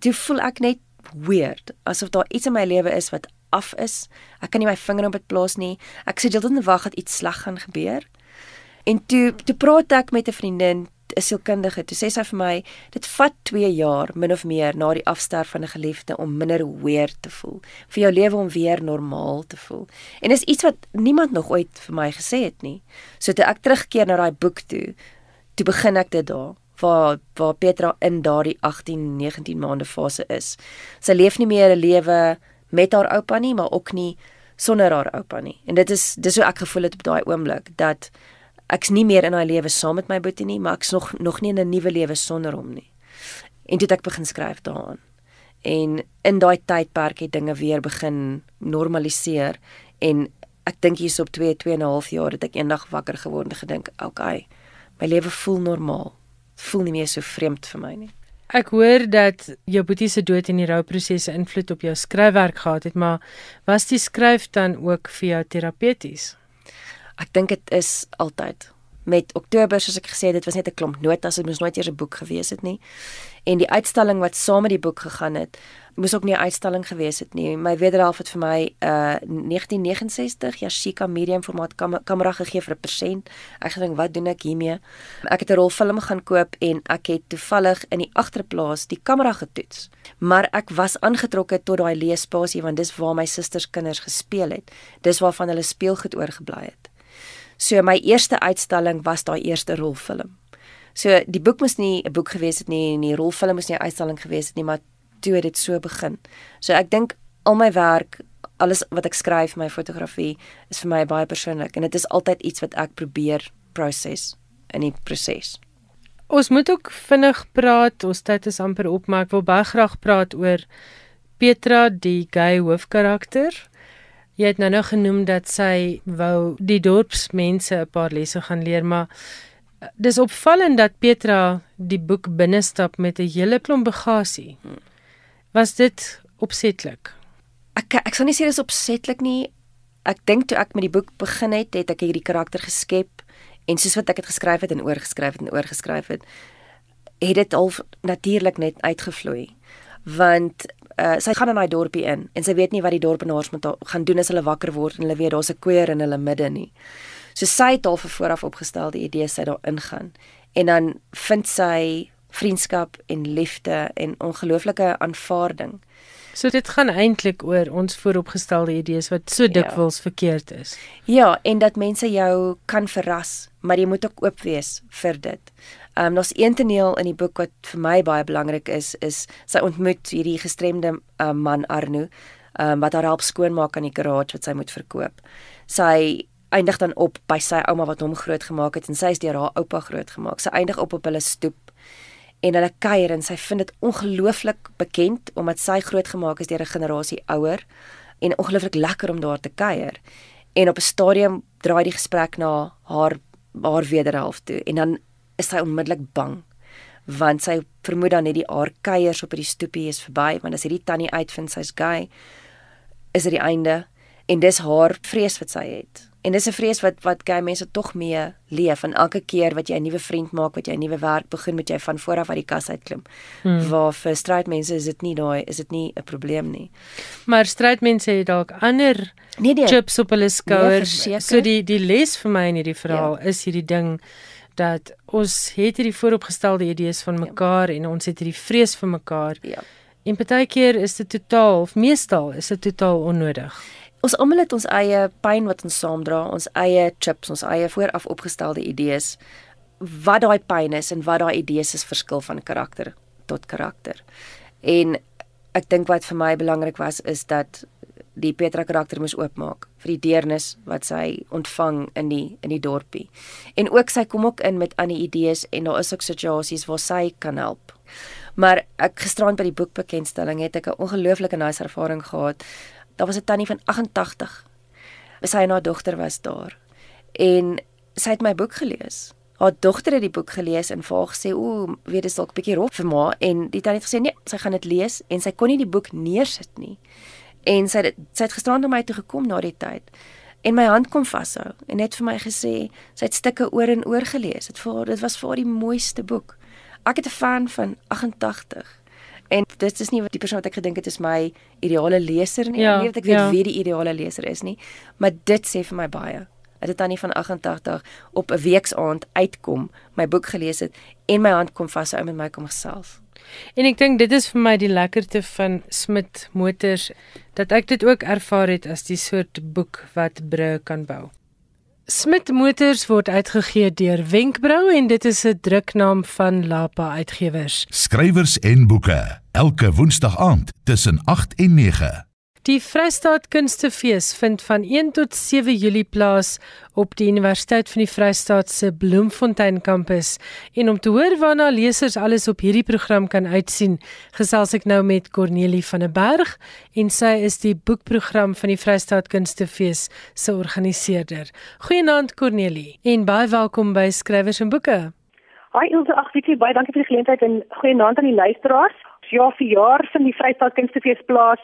[0.00, 0.78] Toe voel ek net
[1.16, 4.08] weird, asof daar iets in my lewe is wat af is.
[4.40, 5.78] Ek kan nie my vinger op dit plaas nie.
[6.06, 8.08] Ek sit heeltyd wag dat iets sleg gaan gebeur.
[8.84, 11.84] En toe toe praat ek met 'n vriendin, 'n sielkundige.
[11.84, 15.54] Toe sê sy vir my, dit vat 2 jaar min of meer na die afsterf
[15.54, 19.56] van 'n geliefde om minder weird te voel, vir jou lewe om weer normaal te
[19.56, 19.86] voel.
[20.20, 22.82] En dis iets wat niemand nog ooit vir my gesê het nie.
[23.18, 24.94] So toe ek terugkeer na daai boek toe,
[25.54, 30.56] toe begin ek dit daar waar waar Petra in daardie 18, 19 maande fase is.
[31.00, 32.38] Sy leef nie meer 'n lewe
[32.72, 34.16] met haar oupa nie, maar ook nie
[34.56, 35.58] sonder haar oupa nie.
[35.66, 38.10] En dit is dis hoe ek gevoel het op daai oomblik dat
[38.72, 41.40] ek's nie meer in daai lewe saam met my boetie nie, maar ek's nog nog
[41.40, 42.90] nie in 'n nuwe lewe sonder hom nie.
[43.66, 44.98] En toe het ek begin skryf daaraan.
[45.62, 49.58] En in daai tydperk het dinge weer begin normaliseer
[49.98, 50.28] en
[50.64, 53.48] ek dink hier's op 2 2 en 'n half jaar het ek eendag wakker geword
[53.48, 54.46] en gedink, "Oké, okay,
[54.98, 56.14] my lewe voel normaal.
[56.54, 58.10] Dit voel nie meer so vreemd vir my nie."
[58.52, 62.84] Ek hoor dat jou boetie se dood en die rouprosesse invloed op jou skryfwerk gehad
[62.84, 63.22] het, maar
[63.64, 66.34] was die skryf dan ook vir jou terapeuties?
[67.16, 68.68] Ek dink dit is altyd
[69.08, 71.76] met Oktober soos ek gesê het, dit was net 'n klomp notas, dit moes nooit
[71.76, 72.78] eers 'n boek gewees het nie.
[73.44, 75.58] En die uitstalling wat saam met die boek gegaan het,
[75.94, 77.56] moes ook nie 'n uitstalling gewees het nie.
[77.56, 82.80] My wederhelf het vir my uh 1969 Yashica medium formaat kam kamera gegee vir 'n
[82.80, 83.30] persent.
[83.58, 84.80] Ek gedink, wat doen ek hiermee?
[85.22, 89.32] Ek het 'n rolfilm gaan koop en ek het toevallig in die agterplaas die kamera
[89.32, 89.90] getoets.
[90.18, 94.70] Maar ek was aangetrokke tot daai leespasie want dis waar my susters kinders gespeel het.
[95.00, 96.90] Dis waarvan hulle speelgoed oorgebly het.
[97.56, 100.36] So my eerste uitstalling was daai eerste rolfilm.
[100.94, 103.76] So die boek moes nie 'n boek gewees het nie en die rolfilm moes nie
[103.76, 104.80] 'n uitstalling gewees het nie, maar
[105.22, 106.18] toe het dit so begin.
[106.60, 107.16] So ek dink
[107.48, 108.20] al my werk,
[108.62, 110.36] alles wat ek skryf, my fotografie
[110.70, 114.34] is vir my baie persoonlik en dit is altyd iets wat ek probeer proses
[114.74, 115.56] in die proses.
[116.32, 118.04] Ons moet ook vinnig praat.
[118.08, 120.64] Ons tyd is amper op, maar ek wil baie graag praat oor
[121.42, 123.52] Petra, die gay hoofkarakter.
[124.40, 128.84] Jy het nou nou genoem dat sy wou die dorpsmense 'n paar lesse gaan leer,
[128.84, 129.08] maar
[129.80, 134.56] eh, dis opvallend dat Petra die boek binnestap met 'n hele klomp bagasie.
[135.52, 137.12] Was dit opsetlik?
[137.76, 139.50] Ek ek sal nie sê dis opsetlik nie.
[140.08, 143.20] Ek dink toe ek met die boek begin het, het ek hierdie karakter geskep
[143.68, 146.24] en soos wat ek dit geskryf het en oorgeskryf het en oorgeskryf het,
[147.22, 147.68] het dit al
[148.00, 149.52] natuurlik net uitgevloei.
[150.08, 153.52] Want uh, sy gaan in daai dorpie in en sy weet nie wat die dorpenaars
[153.52, 156.00] met haar gaan doen as hulle wakker word en hulle weet daar's 'n koeier in
[156.00, 156.72] hulle midde nie.
[157.34, 160.12] So sy het al vir vooraf opgestelde idees sy daar ingaan.
[160.56, 165.78] En dan vind sy vriendskap en liefde en ongelooflike aanvaarding.
[166.32, 169.48] So dit gaan eintlik oor ons vooropgestelde idees wat so Ja.
[169.48, 170.78] dikwels verkeerd is.
[171.04, 175.52] Ja, en dat mense jou kan verras, maar jy moet ook oop wees vir dit.
[175.94, 179.26] Ehm um, daar's een toneel in die boek wat vir my baie belangrik is, is
[179.46, 182.08] sy ontmoet hierdie gestremde uh, man Arno,
[182.58, 185.20] ehm um, wat haar help skoonmaak aan die garage wat sy moet verkoop.
[185.66, 189.34] Sy eindig dan op by sy ouma wat hom grootgemaak het en sy is deur
[189.34, 190.40] haar oupa grootgemaak.
[190.40, 191.61] Sy eindig op op hulle stoep
[192.42, 196.74] en hulle kuier en sy vind dit ongelooflik bekend omdat sy grootgemaak is deur 'n
[196.74, 197.64] generasie ouer
[198.20, 200.00] en ongelooflik lekker om daar te kuier.
[200.54, 203.18] En op 'n stadium draai die gesprek na haar
[203.62, 204.98] haar wederhelf toe en dan
[205.36, 206.42] is sy onmiddellik bang
[207.04, 210.62] want sy vermoed dan net die haar kuiers op hierdie stoepie is verby want as
[210.62, 212.08] hierdie tannie uitvind sy's gay
[213.12, 213.86] is dit die einde
[214.26, 216.06] En dis haar vrees wat sy het.
[216.22, 219.68] En dis 'n vrees wat wat gay mense tog mee leef en elke keer wat
[219.68, 222.18] jy 'n nuwe vriend maak, wat jy 'n nuwe werk begin, moet jy van voor
[222.18, 223.02] af uit die kas uitklim.
[223.42, 223.68] Hmm.
[223.68, 226.70] Waar vir stryd mense is dit nie daai is dit nie 'n probleem nie.
[227.26, 231.06] Maar stryd mense het dalk ander nee, nee, chips op hulle skouers.
[231.06, 233.24] Nee, so die die les vir my in hierdie verhaal ja.
[233.26, 234.00] is hierdie ding
[234.54, 237.20] dat ons het hierdie vooropgestelde idees van ja.
[237.20, 237.76] mekaar ja.
[237.76, 239.36] en ons het hierdie vrees vir mekaar.
[239.42, 239.62] Ja.
[240.02, 243.62] En baie keer is dit totaal of meestal is dit totaal onnodig.
[244.02, 248.08] Ons almal het ons eie pyn wat ons saamdra, ons eie chips, ons eie vooraf
[248.10, 249.14] opgestelde idees.
[249.78, 252.96] Wat daai pyn is en wat daai idees is verskil van karakter
[253.30, 254.02] tot karakter.
[254.62, 254.96] En
[255.54, 257.62] ek dink wat vir my belangrik was is dat
[258.18, 262.60] die Petra karakter moes oopmaak vir die deernis wat sy ontvang in die in die
[262.60, 263.06] dorpie.
[263.56, 266.82] En ook sy kom ook in met ander idees en daar is ook situasies waar
[266.82, 267.72] sy kan help.
[268.34, 272.44] Maar ek gisterand by die boekbekenstelling het ek 'n ongelooflike nice ervaring gehad
[272.96, 274.46] daar was 'n tannie van 88.
[275.22, 276.58] Sy en haar dogter was daar.
[277.12, 277.60] En
[277.94, 279.12] sy het my boek gelees.
[279.36, 282.34] Haar dogter het die boek gelees en vir haar gesê, "Ooh, weet dis dalk 'n
[282.34, 285.20] bietjie rof vir ma." En die tannie het gesê, "Nee, sy gaan dit lees." En
[285.20, 286.78] sy kon nie die boek neersit nie.
[287.42, 289.82] En sy het sy het gisterand na my toe gekom na die tyd
[290.42, 292.54] en my hand kom vashou en net vir my gesê
[292.98, 294.46] sy het stukke oor en oor gelees.
[294.50, 296.36] Dit vir dit was vir haar die mooiste boek.
[296.86, 298.81] Ek het 'n fan van 88
[299.32, 301.32] En dit is nie die persoon wat ek gedink het is my
[301.64, 302.64] ideale leser nie.
[302.64, 303.30] Ja, nie dat ek weet ja.
[303.32, 304.58] wie die ideale leser is nie,
[305.00, 306.26] maar dit sê vir my baie.
[306.62, 311.30] Dat dit tannie van 88 op 'n weksaand uitkom, my boek gelees het en my
[311.30, 313.00] hand kom vas ou met my kom gesels.
[313.54, 316.90] En ek dink dit is vir my die lekkerte van Smit Motors
[317.34, 321.10] dat ek dit ook ervaar het as die soort boek wat bru kan bou.
[321.92, 327.66] Smit Motors word uitgegee deur Wenkbrau en dit is 'n druknaam van Lapa Uitgewers.
[327.68, 332.11] Skrywers en boeke elke woensdag aand tussen 8 en 9.
[332.42, 336.40] Die Vrystaat Kunstefees vind van 1 tot 7 Julie plaas
[336.74, 340.16] op die Universiteit van die Vrystaat se Bloemfontein kampus.
[340.58, 343.78] En om te hoor waarna lesers alles op hierdie program kan uitsien,
[344.18, 346.34] gesels ek nou met Cornelie van der Berg
[346.74, 349.86] en sy is die boekprogram van die Vrystaat Kunstefees
[350.18, 351.30] se organiseerder.
[351.70, 354.90] Goeienaand Cornelie en baie welkom by Skrywers en Boeke.
[355.54, 358.88] Hi Ilse, ag baie baie dankie vir die geleentheid en goeienaand aan die luisteraars.
[359.14, 361.38] Ja, vir jaar van die Vrystaat Kunstefees plaas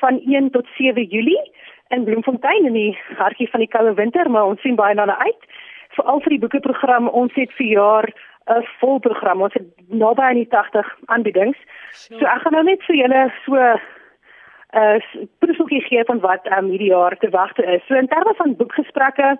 [0.00, 1.42] van 1 tot 7 Julie
[1.88, 5.48] in Bloemfontein in die hartjie van die koue winter, maar ons sien baie daarna uit.
[5.96, 8.08] Veral vir die boekeprogram, ons het vir jaar
[8.50, 9.42] 'n vol program.
[9.42, 11.58] Ons het naby aan die 80 aanbiedings.
[11.92, 13.80] So ek gaan nou net vir julle so 'n
[14.78, 14.98] uh,
[15.38, 17.82] proefeltjie gee van wat um, hierdie jaar te wagte is.
[17.86, 19.38] So in terme van boekgesprekke,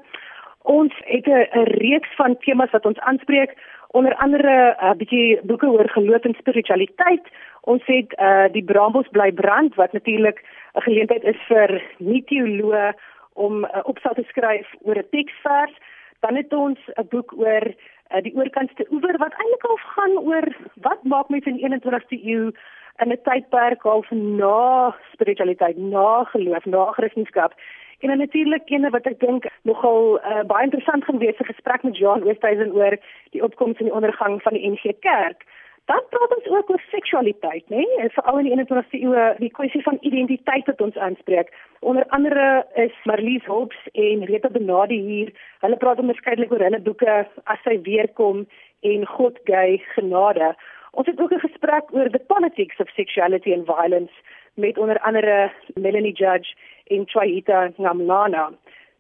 [0.63, 3.57] ons het 'n reeks van temas wat ons aanspreek
[3.93, 7.27] onder andere 'n uh, bietjie boeke oor geloof en spiritualiteit.
[7.61, 12.93] Ons het uh die Brambos bly brand wat natuurlik 'n geleentheid is vir nie-teoloë
[13.33, 15.75] om 'n uh, opstel te skryf oor 'n teksvers.
[16.21, 20.47] Dan het ons 'n boek oor uh, die oorkantste oewer wat eintlik al gaan oor
[20.75, 22.53] wat maak mense in die 21ste eeu
[23.03, 27.53] in 'n tydperk half na spiritualiteit, na geloof, na Christendom.
[28.01, 31.83] En dan natuurlik ene wat ek dink nogal uh, baie interessant gaan wees 'n gesprek
[31.83, 32.97] met Johan Oosthuizen oor
[33.31, 35.45] die opkoms en die ondergang van die NG Kerk.
[35.85, 37.77] Dan praat ons ook oor seksualiteit, né?
[37.77, 38.09] Nee?
[38.09, 41.53] Veral in die 21ste eeu, die kwessie van identiteit wat ons aanspreek.
[41.81, 45.33] Onder andere is Marlies Hobbs en Rita Benade hier.
[45.61, 48.47] Hulle praat onderskeidelik oor hulle boeke As sy weer kom
[48.81, 50.55] en God gay genade.
[50.91, 54.15] Ons het ook 'n gesprek oor the politics of sexuality and violence
[54.55, 56.55] met onder andere Melanie Judge
[56.91, 58.51] en Twaita Ngamlana.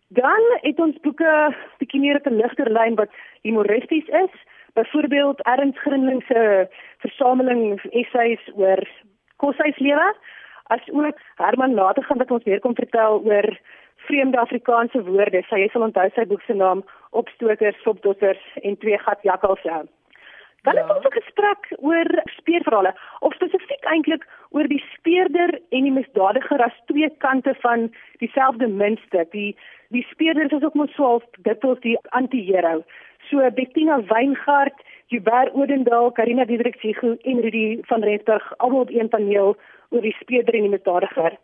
[0.08, 3.10] Dan het ons boeke bietjie meer op 'n ligter lyn wat
[3.42, 4.34] humoristies is.
[4.74, 8.88] Byvoorbeeld Ernst Grinling se versameling essays oor
[9.36, 10.14] koshuislewe,
[10.66, 13.58] asook Herman Lategan wat ons weer kom vertel oor
[13.96, 15.42] vreemde Afrikaanse woorde.
[15.48, 19.86] Sy sal onthou sy boek se naam Opstokers, Sopdotters en Twee gat jakkalse.
[20.62, 20.80] Dan ja.
[20.80, 26.62] het ons 'n gesprek oor speerverhale, of spesifiek eintlik oor die speerder en die misdadiger
[26.62, 29.30] as twee kante van dieselfde muntstuk.
[29.30, 29.56] Die
[29.88, 32.84] die speerder is ook mos swaalf dikwels die anti-hero.
[33.28, 39.56] So Bettina Weingart, Hubert Odendaal, Karina Diedriksiego en Rudy van Rensburg almal op een paneel
[39.88, 41.36] oor die speerder en die misdadiger.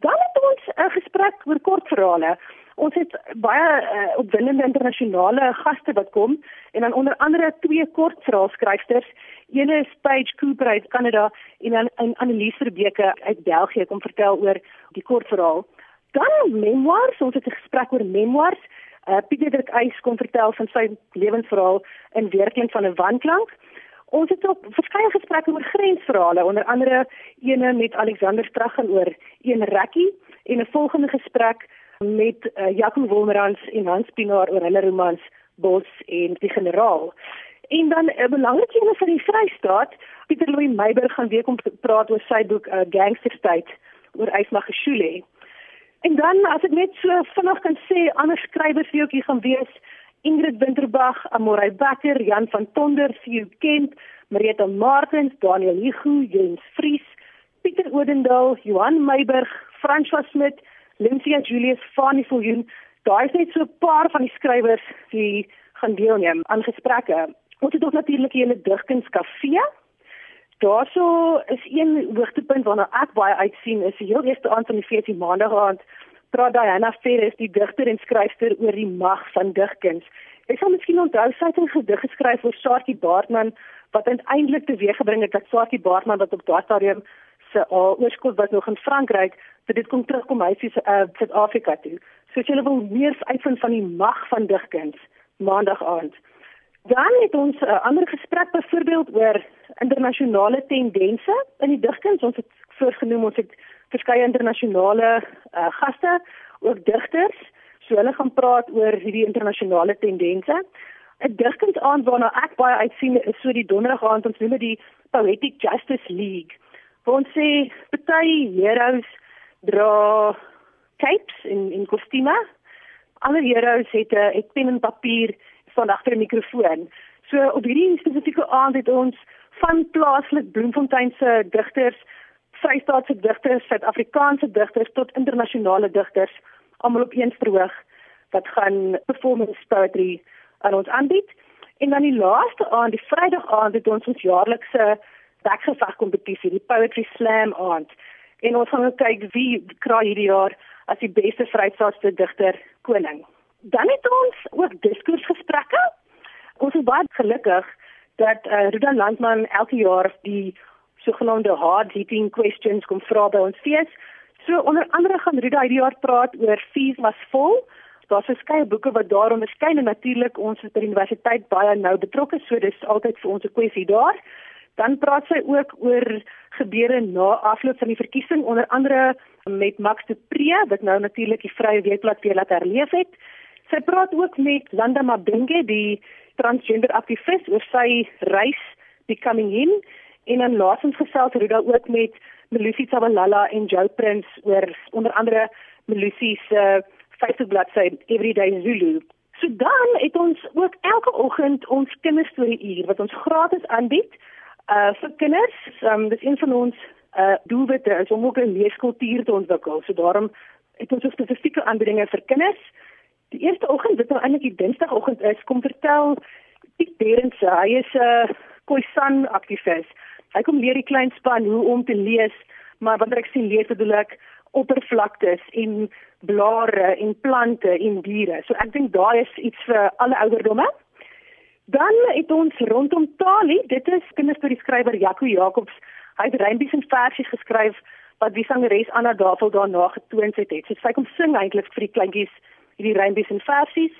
[0.00, 2.38] Dan het ons 'n gesprek oor kortverhale.
[2.76, 6.36] Ons het baie uh, opwindende internasionale gaste wat kom
[6.76, 9.08] en dan onder andere twee kortverhaalskrywers.
[9.52, 14.38] Een is Paige Cooper uit Kanada en dan 'n Annelies Verbeke uit België kom vertel
[14.38, 14.58] oor
[14.92, 15.66] die kortverhaal.
[16.10, 18.62] Dan memoirs, ons het 'n gesprek oor memoirs.
[19.08, 23.48] Uh, Pieter Dirk Eis kom vertel van sy lewensverhaal in werklik van 'n wanklank.
[24.04, 27.08] Ons het ook verskeie gesprekke oor grensverhale, onder andere
[27.40, 33.68] een met Alexander Straggen oor een rekkie en 'n volgende gesprek met uh, Jaco Wolmerans
[33.72, 35.20] en Hans Pinaar oor hulle romans
[35.54, 37.14] Bos en die generaal.
[37.68, 39.94] En dan 'n belangrike een vir die Vrystaat,
[40.26, 43.70] Pieter Louw Meiberg gaan weer kom praat oor sy boek uh, Gangster State
[44.12, 45.24] oor Ysma Geshule.
[46.00, 49.40] En dan as ek net so vinnig kan sê, ander skrywers wie ook hier gaan
[49.40, 49.72] wees,
[50.22, 53.94] Ingrid Winterbach, Amorey Becker, Jan van Tonder, Sue Kent,
[54.28, 57.06] Marieta Martins, Daniel Hugo, Jens Vries,
[57.62, 59.50] Pieter Odendaal, Johan Meiberg,
[59.82, 60.60] François Smit,
[60.98, 62.68] Lyncia Julius, Fanny Viljoen.
[63.02, 67.34] Daar is net so 'n paar van die skrywers wie gaan deelneem aan gesprekke.
[67.58, 69.62] Ons het ook natuurlik die hele digkunskafee.
[70.58, 74.84] Daarso is een hoogtepunt waarna ek baie uitsien is die heel eerste aand van die
[74.84, 75.80] fees die maandag aand
[76.30, 80.04] praat Diana Ferris die digter en skryfster oor die mag van digkuns.
[80.52, 83.52] Ek sal miskien onthou sy het 'n gedig geskryf oor Saartjie Baartman
[83.92, 87.02] wat eintlik teweeggebring het dat Saartjie Baartman wat op daardie stadium
[87.56, 89.34] se oorskot was nog in Frankryk,
[89.66, 91.98] dat dit kom terugkom hy sê uh, Suid-Afrika toe.
[92.32, 94.98] So as jy wil meer uitvind van die mag van digkuns
[95.48, 96.14] maandag aand.
[96.92, 99.40] Dan het ons 'n uh, ander gesprek byvoorbeeld oor
[99.86, 102.22] internasionale tendense in die digkuns.
[102.22, 103.52] Ons het voorgenoem ons het
[103.88, 106.20] verskeie internasionale uh, gaste,
[106.60, 107.38] ook digters,
[107.78, 110.64] so hulle gaan praat oor hierdie internasionale tendense.
[111.24, 114.78] 'n Digkunsaand waarna ek baie uitsien is so die donderdag aand ons noem dit die
[115.10, 116.58] Poetic Justice League.
[117.06, 119.06] Ons sê party heroes
[119.68, 120.34] dra
[120.98, 122.48] capes in in kostuums.
[123.26, 125.34] Alle heroes het 'n het pen en papier
[125.76, 126.90] van agter 'n mikrofoon.
[127.30, 129.16] So op hierdie spesifieke aand het ons
[129.62, 131.96] van plaaslik Bloemfontein se digters
[132.60, 136.40] Vrystaatse digters, Suid-Afrikaanse digters tot internasionale digters
[136.76, 137.74] almal op een verhoog
[138.30, 140.22] wat gaan performance poetry
[140.58, 141.30] aan ons aanbied.
[141.78, 144.98] En dan die laaste aand, die Vrydag aand het ons ons jaarlikse
[145.46, 147.90] weggeveg kompetisie, die Poetry Slam aand.
[148.46, 150.54] En ons gaan kyk wie kry hierdie jaar
[150.92, 153.24] as die beste Vrystaatse digter koning.
[153.74, 155.82] Dan het ons ook diskursgesprekke.
[156.62, 157.66] Ons is baie gelukkig
[158.22, 160.54] dat uh, Rudolf Landman elke jaar die
[161.04, 163.90] sogenaamde hard hitting questions kom vra by ons fees.
[164.46, 167.58] So onder andere gaan Rida hierdie jaar praat oor Fees was vol.
[168.10, 171.96] Daar's verskeie boeke wat daar onderskyn en natuurlik ons is by die universiteit baie nou
[171.98, 174.14] betrokke, so dis altyd vir ons 'n kwessie daar.
[174.76, 176.06] Dan praat sy ook oor
[176.58, 181.42] gebeure na afloop van die verkiesing, onder andere met Max de Pre, wat nou natuurlik
[181.42, 183.12] die Vrye Weekblad weer laat herleef het.
[183.70, 186.00] Sy praat ook met Landa Mabenge, die
[186.36, 188.60] transgender aktivis oor sy reis
[189.06, 189.72] becoming him
[190.26, 192.12] En dan laasens gesels Ruda ook met
[192.48, 195.50] Melusi Tsabalala en Joe Prince oor onder andere
[195.84, 199.00] Melusi se uh, Facebook bladsy Everyday Zulu.
[199.32, 204.14] So dan het ons ook elke oggend ons kinderstorie uur wat ons gratis aanbied
[204.70, 205.56] uh vir kinders.
[205.82, 206.76] Um, dit is een van ons
[207.16, 209.82] uh doelwitte is om ook 'n leeskultuur te ontwikkel.
[209.86, 210.30] So daarom
[210.76, 212.62] het ons spesifieke aanbiedinge vir kinders.
[213.28, 216.16] Die eerste oggend, dit nou eintlik die Dinsdagoggend is, kom vertel
[216.76, 218.28] Piet Berends, hy is 'n uh,
[218.64, 219.86] Khoisan aktivis.
[220.34, 222.34] Hy kom leer die klein span hoe om te lees,
[222.78, 224.18] maar wanneer ek sien lees bedoel ek
[224.50, 228.42] oppervlaktes en blare en plante en diere.
[228.46, 230.66] So ek dink daai is iets vir alle ouderdomme.
[231.66, 235.72] Dan het ons rondom Tali, dit is kinderstorie skrywer Jaco Jacobs.
[236.16, 237.78] Hy het rymbies en versies geskryf
[238.18, 240.54] wat die sangeres Anna Davel daarna getoon het.
[240.66, 242.34] So sy kom sing eintlik vir die kleintjies
[242.76, 243.96] hierdie rymbies en versies.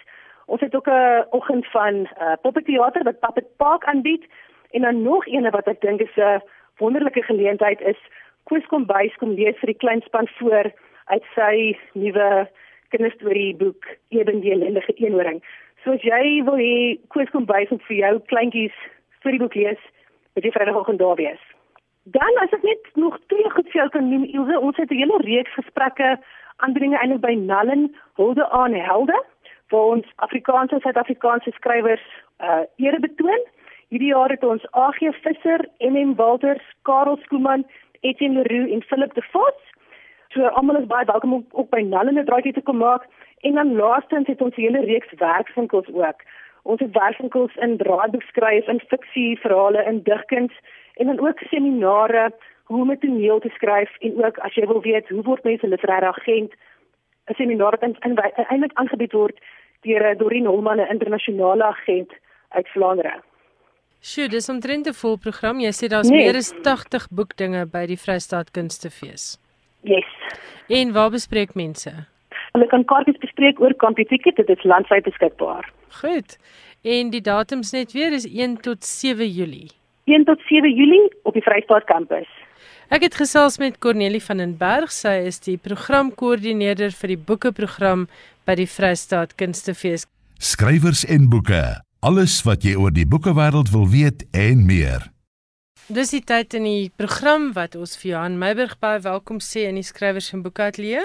[0.46, 4.24] Ons het ook 'n oggend van uh, poppeteater wat Puppet Park aanbied
[4.70, 6.42] En dan nog eene wat ek dink is 'n
[6.76, 8.00] wonderlike geleentheid is
[8.42, 10.72] Koos kom bys kom lees vir die klein span voor
[11.04, 12.48] uit sy nuwe
[12.88, 15.42] kinderstorieboek Eben die ellendige eenhoring.
[15.84, 18.74] So as jy wil hê Koos kom bys om vir jou kleintjies
[19.20, 19.78] storieboek lees,
[20.34, 21.42] moet jy Vrydagoggend daar wees.
[22.04, 25.00] Dan as ek net nog twee goed vir jou kan noem, Ilse, ons het 'n
[25.02, 26.18] hele reeks gesprekke
[26.62, 29.18] aandringe eintlik by Nallen Hulde aan Helde
[29.70, 32.06] waar ons Afrikaanse Suid-Afrikaanse skrywers
[32.40, 33.42] uh ere betoon.
[33.88, 37.66] Hierdie jaar het ons AG Visser, MM Walters, Karel Skooman,
[38.00, 39.58] Etienne Leroux en Philip de Vos.
[40.28, 43.06] So almal is baie welkom om ook by Nalene draaitjie te kom maak
[43.40, 46.20] en dan laastens het ons 'n hele reeks werkswinkels ook.
[46.62, 50.52] Ons het werkswinkels in draaiboekskryf, in fiksie, verhale, in digkuns
[50.94, 52.32] en dan ook seminare
[52.64, 55.66] hoe om 'n toneel te skryf en ook as jy wil weet hoe word mense
[55.68, 56.52] literêre agent
[57.26, 57.82] 'n seminar wat
[58.48, 59.38] eintlik aangebied word
[59.80, 62.12] deur Dorien Holman 'n internasionale agent
[62.48, 63.22] uit Vlaandere.
[64.00, 65.60] Sjoe, dis omtrent 'n vol program.
[65.60, 66.24] Jy sê daar's nee.
[66.24, 69.38] meer as 80 boekdinge by die Vrystaat Kunstefees.
[69.82, 70.06] Yes.
[70.68, 72.15] En waar bespreek mense?
[72.56, 75.66] Hulle kan kaartjies bespreek oor Kampioenticket, dit is landwyd beskikbaar.
[75.98, 76.38] Goed.
[76.88, 79.68] En die datums net weer is 1 tot 7 Julie.
[80.08, 82.30] 1 tot 7 Julie op die Vrystaat kampus.
[82.88, 84.94] Ek het gesels met Cornelie van den Berg.
[84.94, 88.06] Sy is die programkoördineerder vir die boekeprogram
[88.48, 90.06] by die Vrystaat Kunstefees.
[90.40, 91.60] Skrywers en boeke.
[92.00, 95.10] Alles wat jy oor die boekewêreld wil weet en meer.
[95.86, 99.76] Dis die tyd in die program wat ons vir Johan Meiburg baie welkom sê in
[99.78, 101.04] die skrywers en boeke ateljee.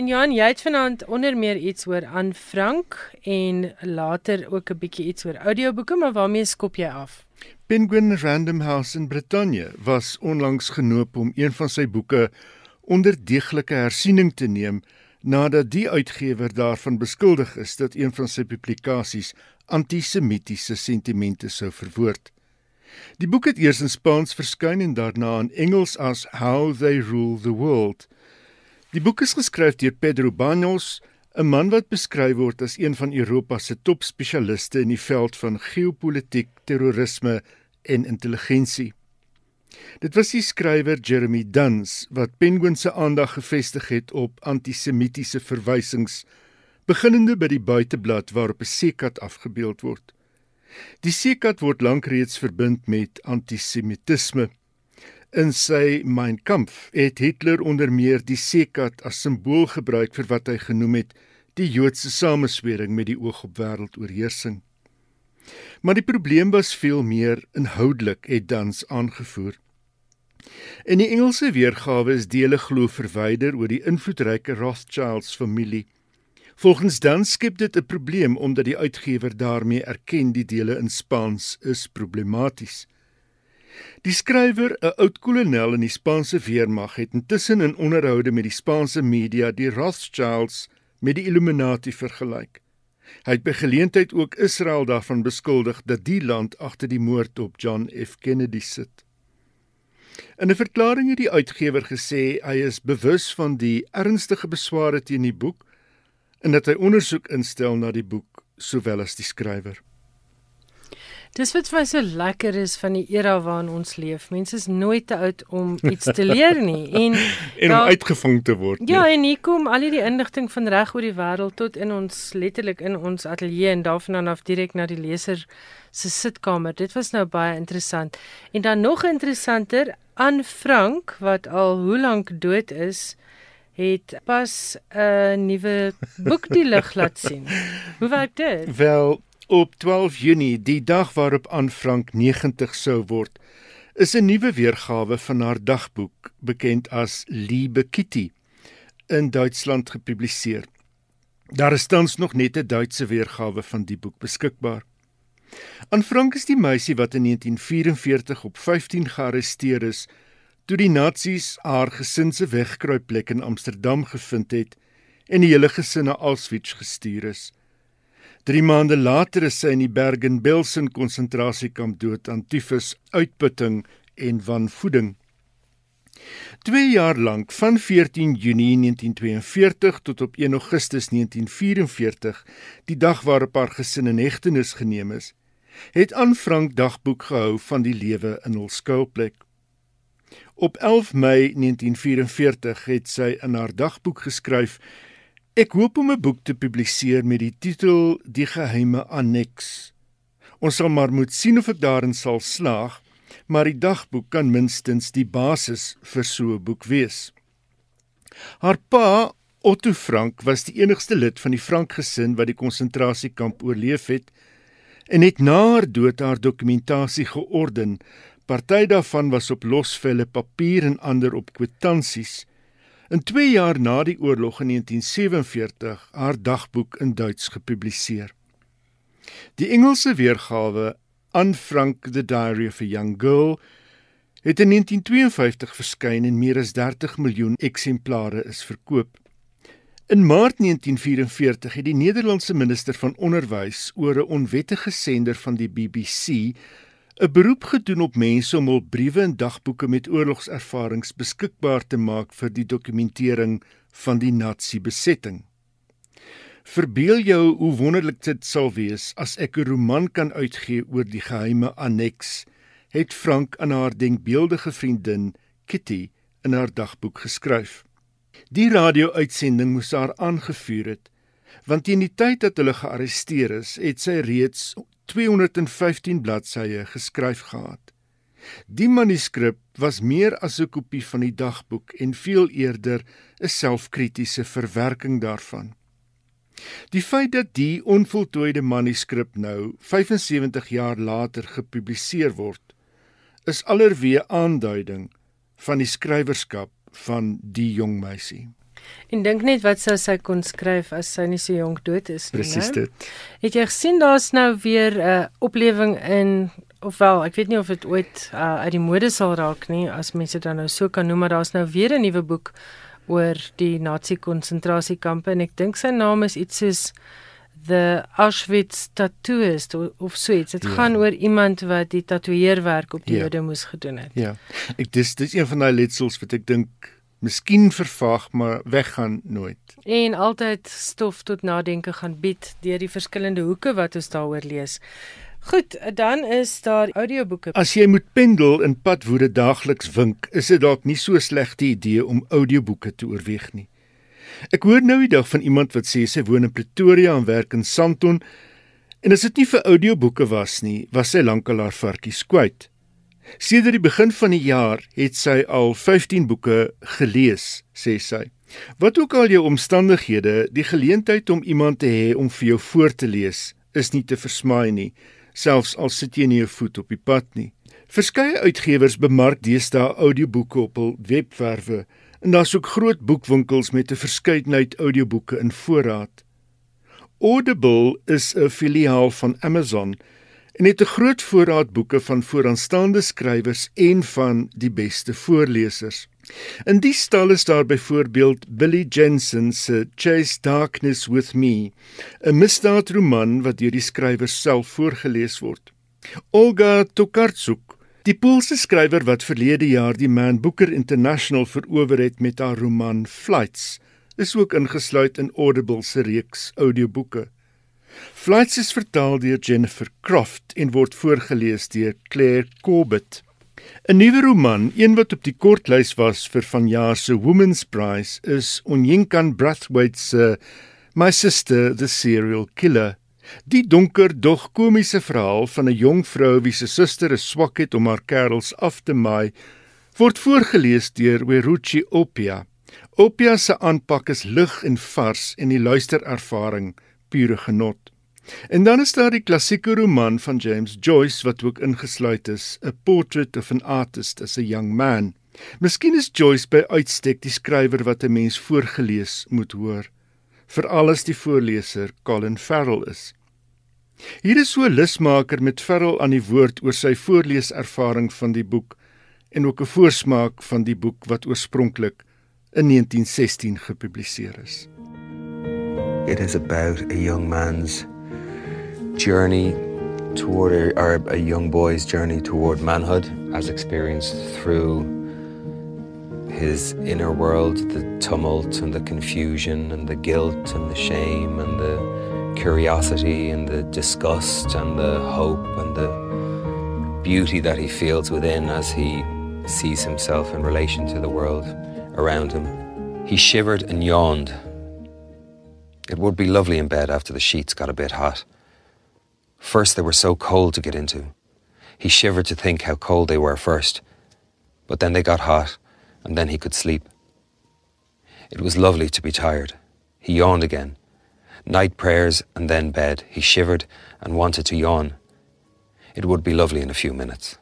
[0.00, 2.96] En Johan, jy het vanaand onder meer iets oor Anne Frank
[3.28, 7.26] en later ook 'n bietjie iets oor audioboeke, maar waarmee skop jy af?
[7.66, 12.30] Penguin Random House in Brittanje was onlangs genoop om een van sy boeke
[12.80, 14.82] onder deeglike hersiening te neem
[15.20, 19.34] nadat die uitgewer daarvan beskuldig is dat een van sy publikasies
[19.66, 22.33] antisemitiese sentimente sou verwoord.
[23.18, 27.40] Die boek het eers in Spaans verskyn en daarna in Engels as How They Rule
[27.40, 28.08] the World.
[28.90, 31.00] Die boek is geskryf deur Pedro Banos,
[31.34, 35.58] 'n man wat beskryf word as een van Europa se topspesialiste in die veld van
[35.58, 37.42] geopolitiek, terrorisme
[37.82, 38.92] en intelligensie.
[39.98, 46.24] Dit was die skrywer Jeremy Duns wat Penguin se aandag gefestig het op antisemitiese verwysings,
[46.86, 50.14] beginnende by die buiteblad waarop 'n seekat afgebeeld word.
[51.06, 54.48] Die seekat word lank reeds verbind met antisemitisme.
[55.34, 60.46] In sy Mein Kampf het Hitler onder meer die seekat as simbool gebruik vir wat
[60.50, 61.16] hy genoem het
[61.58, 64.60] die Joodse sameswering met die oog op wêreldoorheersing.
[65.82, 69.58] Maar die probleem was veel meer inhoudelik, het Dans aangevoer.
[70.84, 75.86] In die Engelse weergawe is dele glo verwyder oor die invloedryke Rothschilds familie.
[76.54, 81.56] Volgens Dan skep dit 'n probleem omdat die uitgewer daarmee erken die dele in Spaans
[81.60, 82.86] is problematies.
[84.02, 88.52] Die skrywer, 'n oud kolonel in die Spaanse weermag, het intussen in onderhoude met die
[88.52, 92.60] Spaanse media die Rothschilds met die Illuminati vergelyk.
[93.24, 97.60] Hy het by geleentheid ook Israel daarvan beskuldig dat die land agter die moord op
[97.60, 99.04] John F Kennedy sit.
[100.38, 105.22] In 'n verklaring het die uitgewer gesê hy is bewus van die ernstige besware teen
[105.22, 105.64] die boek
[106.44, 109.80] en dat hy ondersoek instel na die boek sowel as die skrywer.
[111.34, 114.28] Dis wat vir my so lekker is van die era waarin ons leef.
[114.30, 118.54] Mense is nooit te oud om iets te leer nie en en om uitgevang te
[118.60, 118.84] word.
[118.86, 119.16] Ja, nie.
[119.16, 122.84] en hier kom al hierdie inligting van reg oor die wêreld tot in ons letterlik
[122.84, 125.42] in ons ateljee en daarvan af direk na die leser
[125.90, 126.76] se sitkamer.
[126.78, 128.14] Dit was nou baie interessant.
[128.52, 133.16] En dan nog interessanter, aan Frank wat al hoe lank dood is,
[133.74, 137.46] het pas 'n nuwe boek die lig laat sien.
[137.98, 138.76] Hoe werk dit?
[138.76, 143.38] Wel, op 12 Junie, die dag waarop Anne Frank 90 sou word,
[143.94, 148.30] is 'n nuwe weergawe van haar dagboek, bekend as Liebe Kitty,
[149.06, 150.64] in Duitsland gepubliseer.
[151.46, 154.82] Daar is tans nog net 'n Duitse weergawe van die boek beskikbaar.
[155.88, 160.08] Anne Frank is die meisie wat in 1944 op 15 gearresteer is
[160.64, 164.78] toe die nasies haar gesin se wegkruipplek in Amsterdam gevind het
[165.28, 167.50] en die hele gesin na Auschwitz gestuur is.
[168.48, 173.84] 3 maande later is sy in die Bergen-Belsen konsentrasiekamp dood aan tifus, uitputting
[174.16, 175.14] en wanvoeding.
[176.64, 182.44] 2 jaar lank, van 14 Junie 1942 tot op 1 Augustus 1944,
[182.84, 185.32] die dag waarop haar gesin in hegtenis geneem is,
[185.92, 189.43] het Anne Frank dagboek gehou van die lewe in hul skuilplek.
[190.56, 194.78] Op 11 Mei 1944 het sy in haar dagboek geskryf:
[195.58, 199.92] "Ek hoop om 'n boek te publiseer met die titel Die geheime anneks.
[200.58, 203.02] Ons sal maar moet sien of ek daarin sal slaag,
[203.46, 207.32] maar die dagboek kan minstens die basis vir so 'n boek wees."
[208.58, 213.62] Haar pa, Otto Frank, was die enigste lid van die Frank gesin wat die konsentrasiekamp
[213.62, 214.30] oorleef het
[215.08, 217.98] en het na haar dood haar dokumentasie georden
[218.44, 222.44] Party daarvan was op losvelle papier en ander op kwitansies.
[223.08, 228.34] In 2 jaar na die oorlog in 1947 haar dagboek in Duits gepubliseer.
[229.54, 230.96] Die Engelse weergawe
[231.30, 233.60] Anne Frank The Diary of a Young Girl
[234.44, 239.16] het in 1952 verskyn en meer as 30 miljoen eksemplare is verkoop.
[240.12, 245.68] In Maart 1944 het die Nederlandse minister van onderwys oor 'n onwettige sender van die
[245.68, 246.52] BBC
[247.22, 252.32] 'n beroep gedoen op mense om hul briewe en dagboeke met oorlogservarings beskikbaar te maak
[252.34, 253.60] vir die dokumentering
[254.04, 255.44] van die Nazi besetting.
[256.64, 261.20] Verbeel jou hoe wonderlik dit sal wees as ek 'n roman kan uitgee oor die
[261.20, 262.44] geheime anneks,
[262.90, 265.34] het Frank aan haar denkbeeldige vriendin
[265.66, 266.10] Kitty
[266.42, 267.84] in haar dagboek geskryf.
[268.50, 271.10] Die radio-uitsending moes haar aangevuur het,
[271.64, 277.92] want teen die tyd dat hulle gearresteer is, het sy reeds 215 bladsye geskryf gehad.
[278.66, 283.04] Die manuskrip was meer as 'n kopie van die dagboek en veel eerder
[283.40, 285.74] 'n selfkritiese verwerking daarvan.
[286.90, 292.74] Die feit dat die onvoltooide manuskrip nou 75 jaar later gepubliseer word,
[293.44, 295.10] is allerweë aanduiding
[295.56, 296.70] van die skrywerskap
[297.06, 298.48] van die jong meisie.
[299.08, 302.30] En dink net wat sou sy kon skryf as sy nie so jonk dood is
[302.32, 302.40] nie.
[302.40, 303.08] Presies dit.
[303.44, 306.50] Het jy gesien daar's nou weer 'n uh, oplewing in
[306.84, 310.12] ofwel, ek weet nie of dit ooit uh, uit die mode sal raak nie as
[310.12, 312.52] mense dit nou so kan noem, maar daar's nou weer 'n nuwe boek
[313.06, 316.92] oor die Nazi konsentrasiekampe en ek dink sy naam is iets soos
[317.66, 320.52] the Auschwitz tattooist of, of so iets.
[320.52, 320.70] Dit ja.
[320.76, 323.22] gaan oor iemand wat die tatoeëerwerk op die ja.
[323.24, 324.12] Jode moes gedoen het.
[324.18, 324.34] Ja.
[324.76, 326.90] Ek dis dis een van daai letsels wat ek dink
[327.24, 329.76] miskien vervaag maar weggaan nooit.
[329.82, 334.78] En altyd stof tot nadenke gaan bied deur die verskillende hoeke wat ons daaroor lees.
[335.44, 337.52] Goed, dan is daar audioboeke.
[337.52, 342.04] As jy moet pendel in padwoede daagliks wink, is dit dalk nie so slegte idee
[342.04, 343.68] om audioboeke te oorweeg nie.
[344.56, 347.52] Ek hoor nou die dag van iemand wat sê sy woon in Pretoria en werk
[347.56, 348.22] in Sandton
[349.04, 352.70] en as dit nie vir audioboeke was nie, was sy lankal haar varkies kwyt.
[353.38, 358.30] Sedert die begin van die jaar het sy al 15 boeke gelees, sê sy.
[358.78, 362.94] Wat ook al jou omstandighede, die geleentheid om iemand te hê om vir jou voor
[362.94, 364.92] te lees, is nie te versmaai nie,
[365.34, 367.50] selfs al sit jy nie jou voet op die pad nie.
[367.90, 371.84] Verskeie uitgewers bemark deesdae audioboeke op hul webwerwe
[372.24, 376.24] en daar's ook groot boekwinkels met 'n verskeidenheid audioboeke in voorraad.
[377.20, 379.94] Audible is 'n filiaal van Amazon
[380.54, 386.08] en het 'n groot voorraad boeke van vooraanstaande skrywers en van die beste voorlesers.
[386.64, 391.72] In die stal is daar byvoorbeeld Billy Jensen se Chase Darkness with Me,
[392.20, 395.72] 'n misdaadroman wat deur die skrywer self voorgeles word.
[396.30, 402.38] Olga Tokarczuk, die Poolse skrywer wat verlede jaar die Man Booker International verower het met
[402.38, 403.80] haar roman Flights,
[404.16, 407.33] is ook ingesluit in Audible se reeks audioboeke.
[408.14, 413.22] Flights is vertaal deur Jennifer Croft en word voorgeles deur Claire Corbett.
[413.88, 418.60] 'n Nuwe roman, een wat op die kortlys was vir vanjaar se Women's Prize, is
[418.64, 420.36] Onyinkan Brathwaite se
[420.94, 422.96] My Sister the Serial Killer.
[423.44, 427.74] Die donker, dog komiese verhaal van 'n jong vrou wie se suster 'n swak het
[427.74, 429.32] om haar kerels af te maai,
[429.98, 432.46] word voorgeles deur Weruchi Opia.
[432.96, 436.74] Opia se aanpak is lig en vars en die luisterervaring
[437.14, 437.92] pure genot.
[438.48, 442.72] En dan is daar die klassieke roman van James Joyce wat ook ingesluit is, A
[442.82, 445.12] Portrait of an Artist as a Young Man.
[445.60, 449.90] Miskien is Joyce by uitstek die skrywer wat 'n mens voorgeles moet hoor,
[450.46, 453.12] veral as die voorleser Colin Farrell is.
[454.22, 458.44] Hier is so 'n lusmaker met Farrell aan die woord oor sy voorleeservaring van die
[458.44, 458.76] boek
[459.30, 462.02] en ook 'n voorsmaak van die boek wat oorspronklik
[462.52, 464.68] in 1916 gepubliseer is.
[466.06, 467.86] It is about a young man's
[469.00, 469.52] journey
[470.14, 474.82] toward, a, or a young boy's journey toward manhood, as experienced through
[476.28, 481.58] his inner world, the tumult and the confusion and the guilt and the shame and
[481.58, 488.50] the curiosity and the disgust and the hope and the beauty that he feels within
[488.50, 489.02] as he
[489.46, 491.46] sees himself in relation to the world
[491.96, 493.06] around him.
[493.06, 494.34] He shivered and yawned
[495.88, 498.24] it would be lovely in bed after the sheets got a bit hot.
[499.38, 501.06] First, they were so cold to get into.
[501.76, 503.82] He shivered to think how cold they were first,
[504.66, 505.58] but then they got hot,
[506.02, 506.88] and then he could sleep.
[508.30, 509.52] It was lovely to be tired.
[510.00, 510.76] He yawned again.
[511.46, 513.04] Night prayers and then bed.
[513.08, 513.66] He shivered
[514.00, 514.94] and wanted to yawn.
[515.94, 517.36] It would be lovely in a few minutes.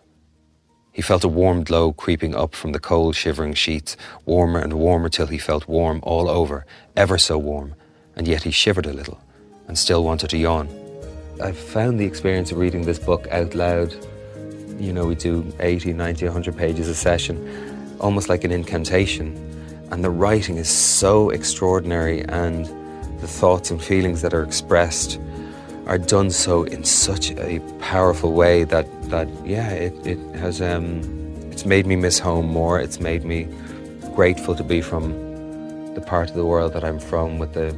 [0.93, 5.09] He felt a warm glow creeping up from the cold, shivering sheets, warmer and warmer
[5.09, 6.66] till he felt warm all over,
[6.97, 7.74] ever so warm,
[8.16, 9.20] and yet he shivered a little
[9.68, 10.68] and still wanted to yawn.
[11.42, 13.94] I've found the experience of reading this book out loud,
[14.78, 19.36] you know, we do 80, 90, 100 pages a session, almost like an incantation.
[19.90, 22.66] And the writing is so extraordinary, and
[23.20, 25.20] the thoughts and feelings that are expressed
[25.86, 31.00] are done so in such a powerful way that, that yeah, it, it has um,
[31.50, 32.80] it's made me miss home more.
[32.80, 33.46] It's made me
[34.14, 35.12] grateful to be from
[35.94, 37.76] the part of the world that I'm from with the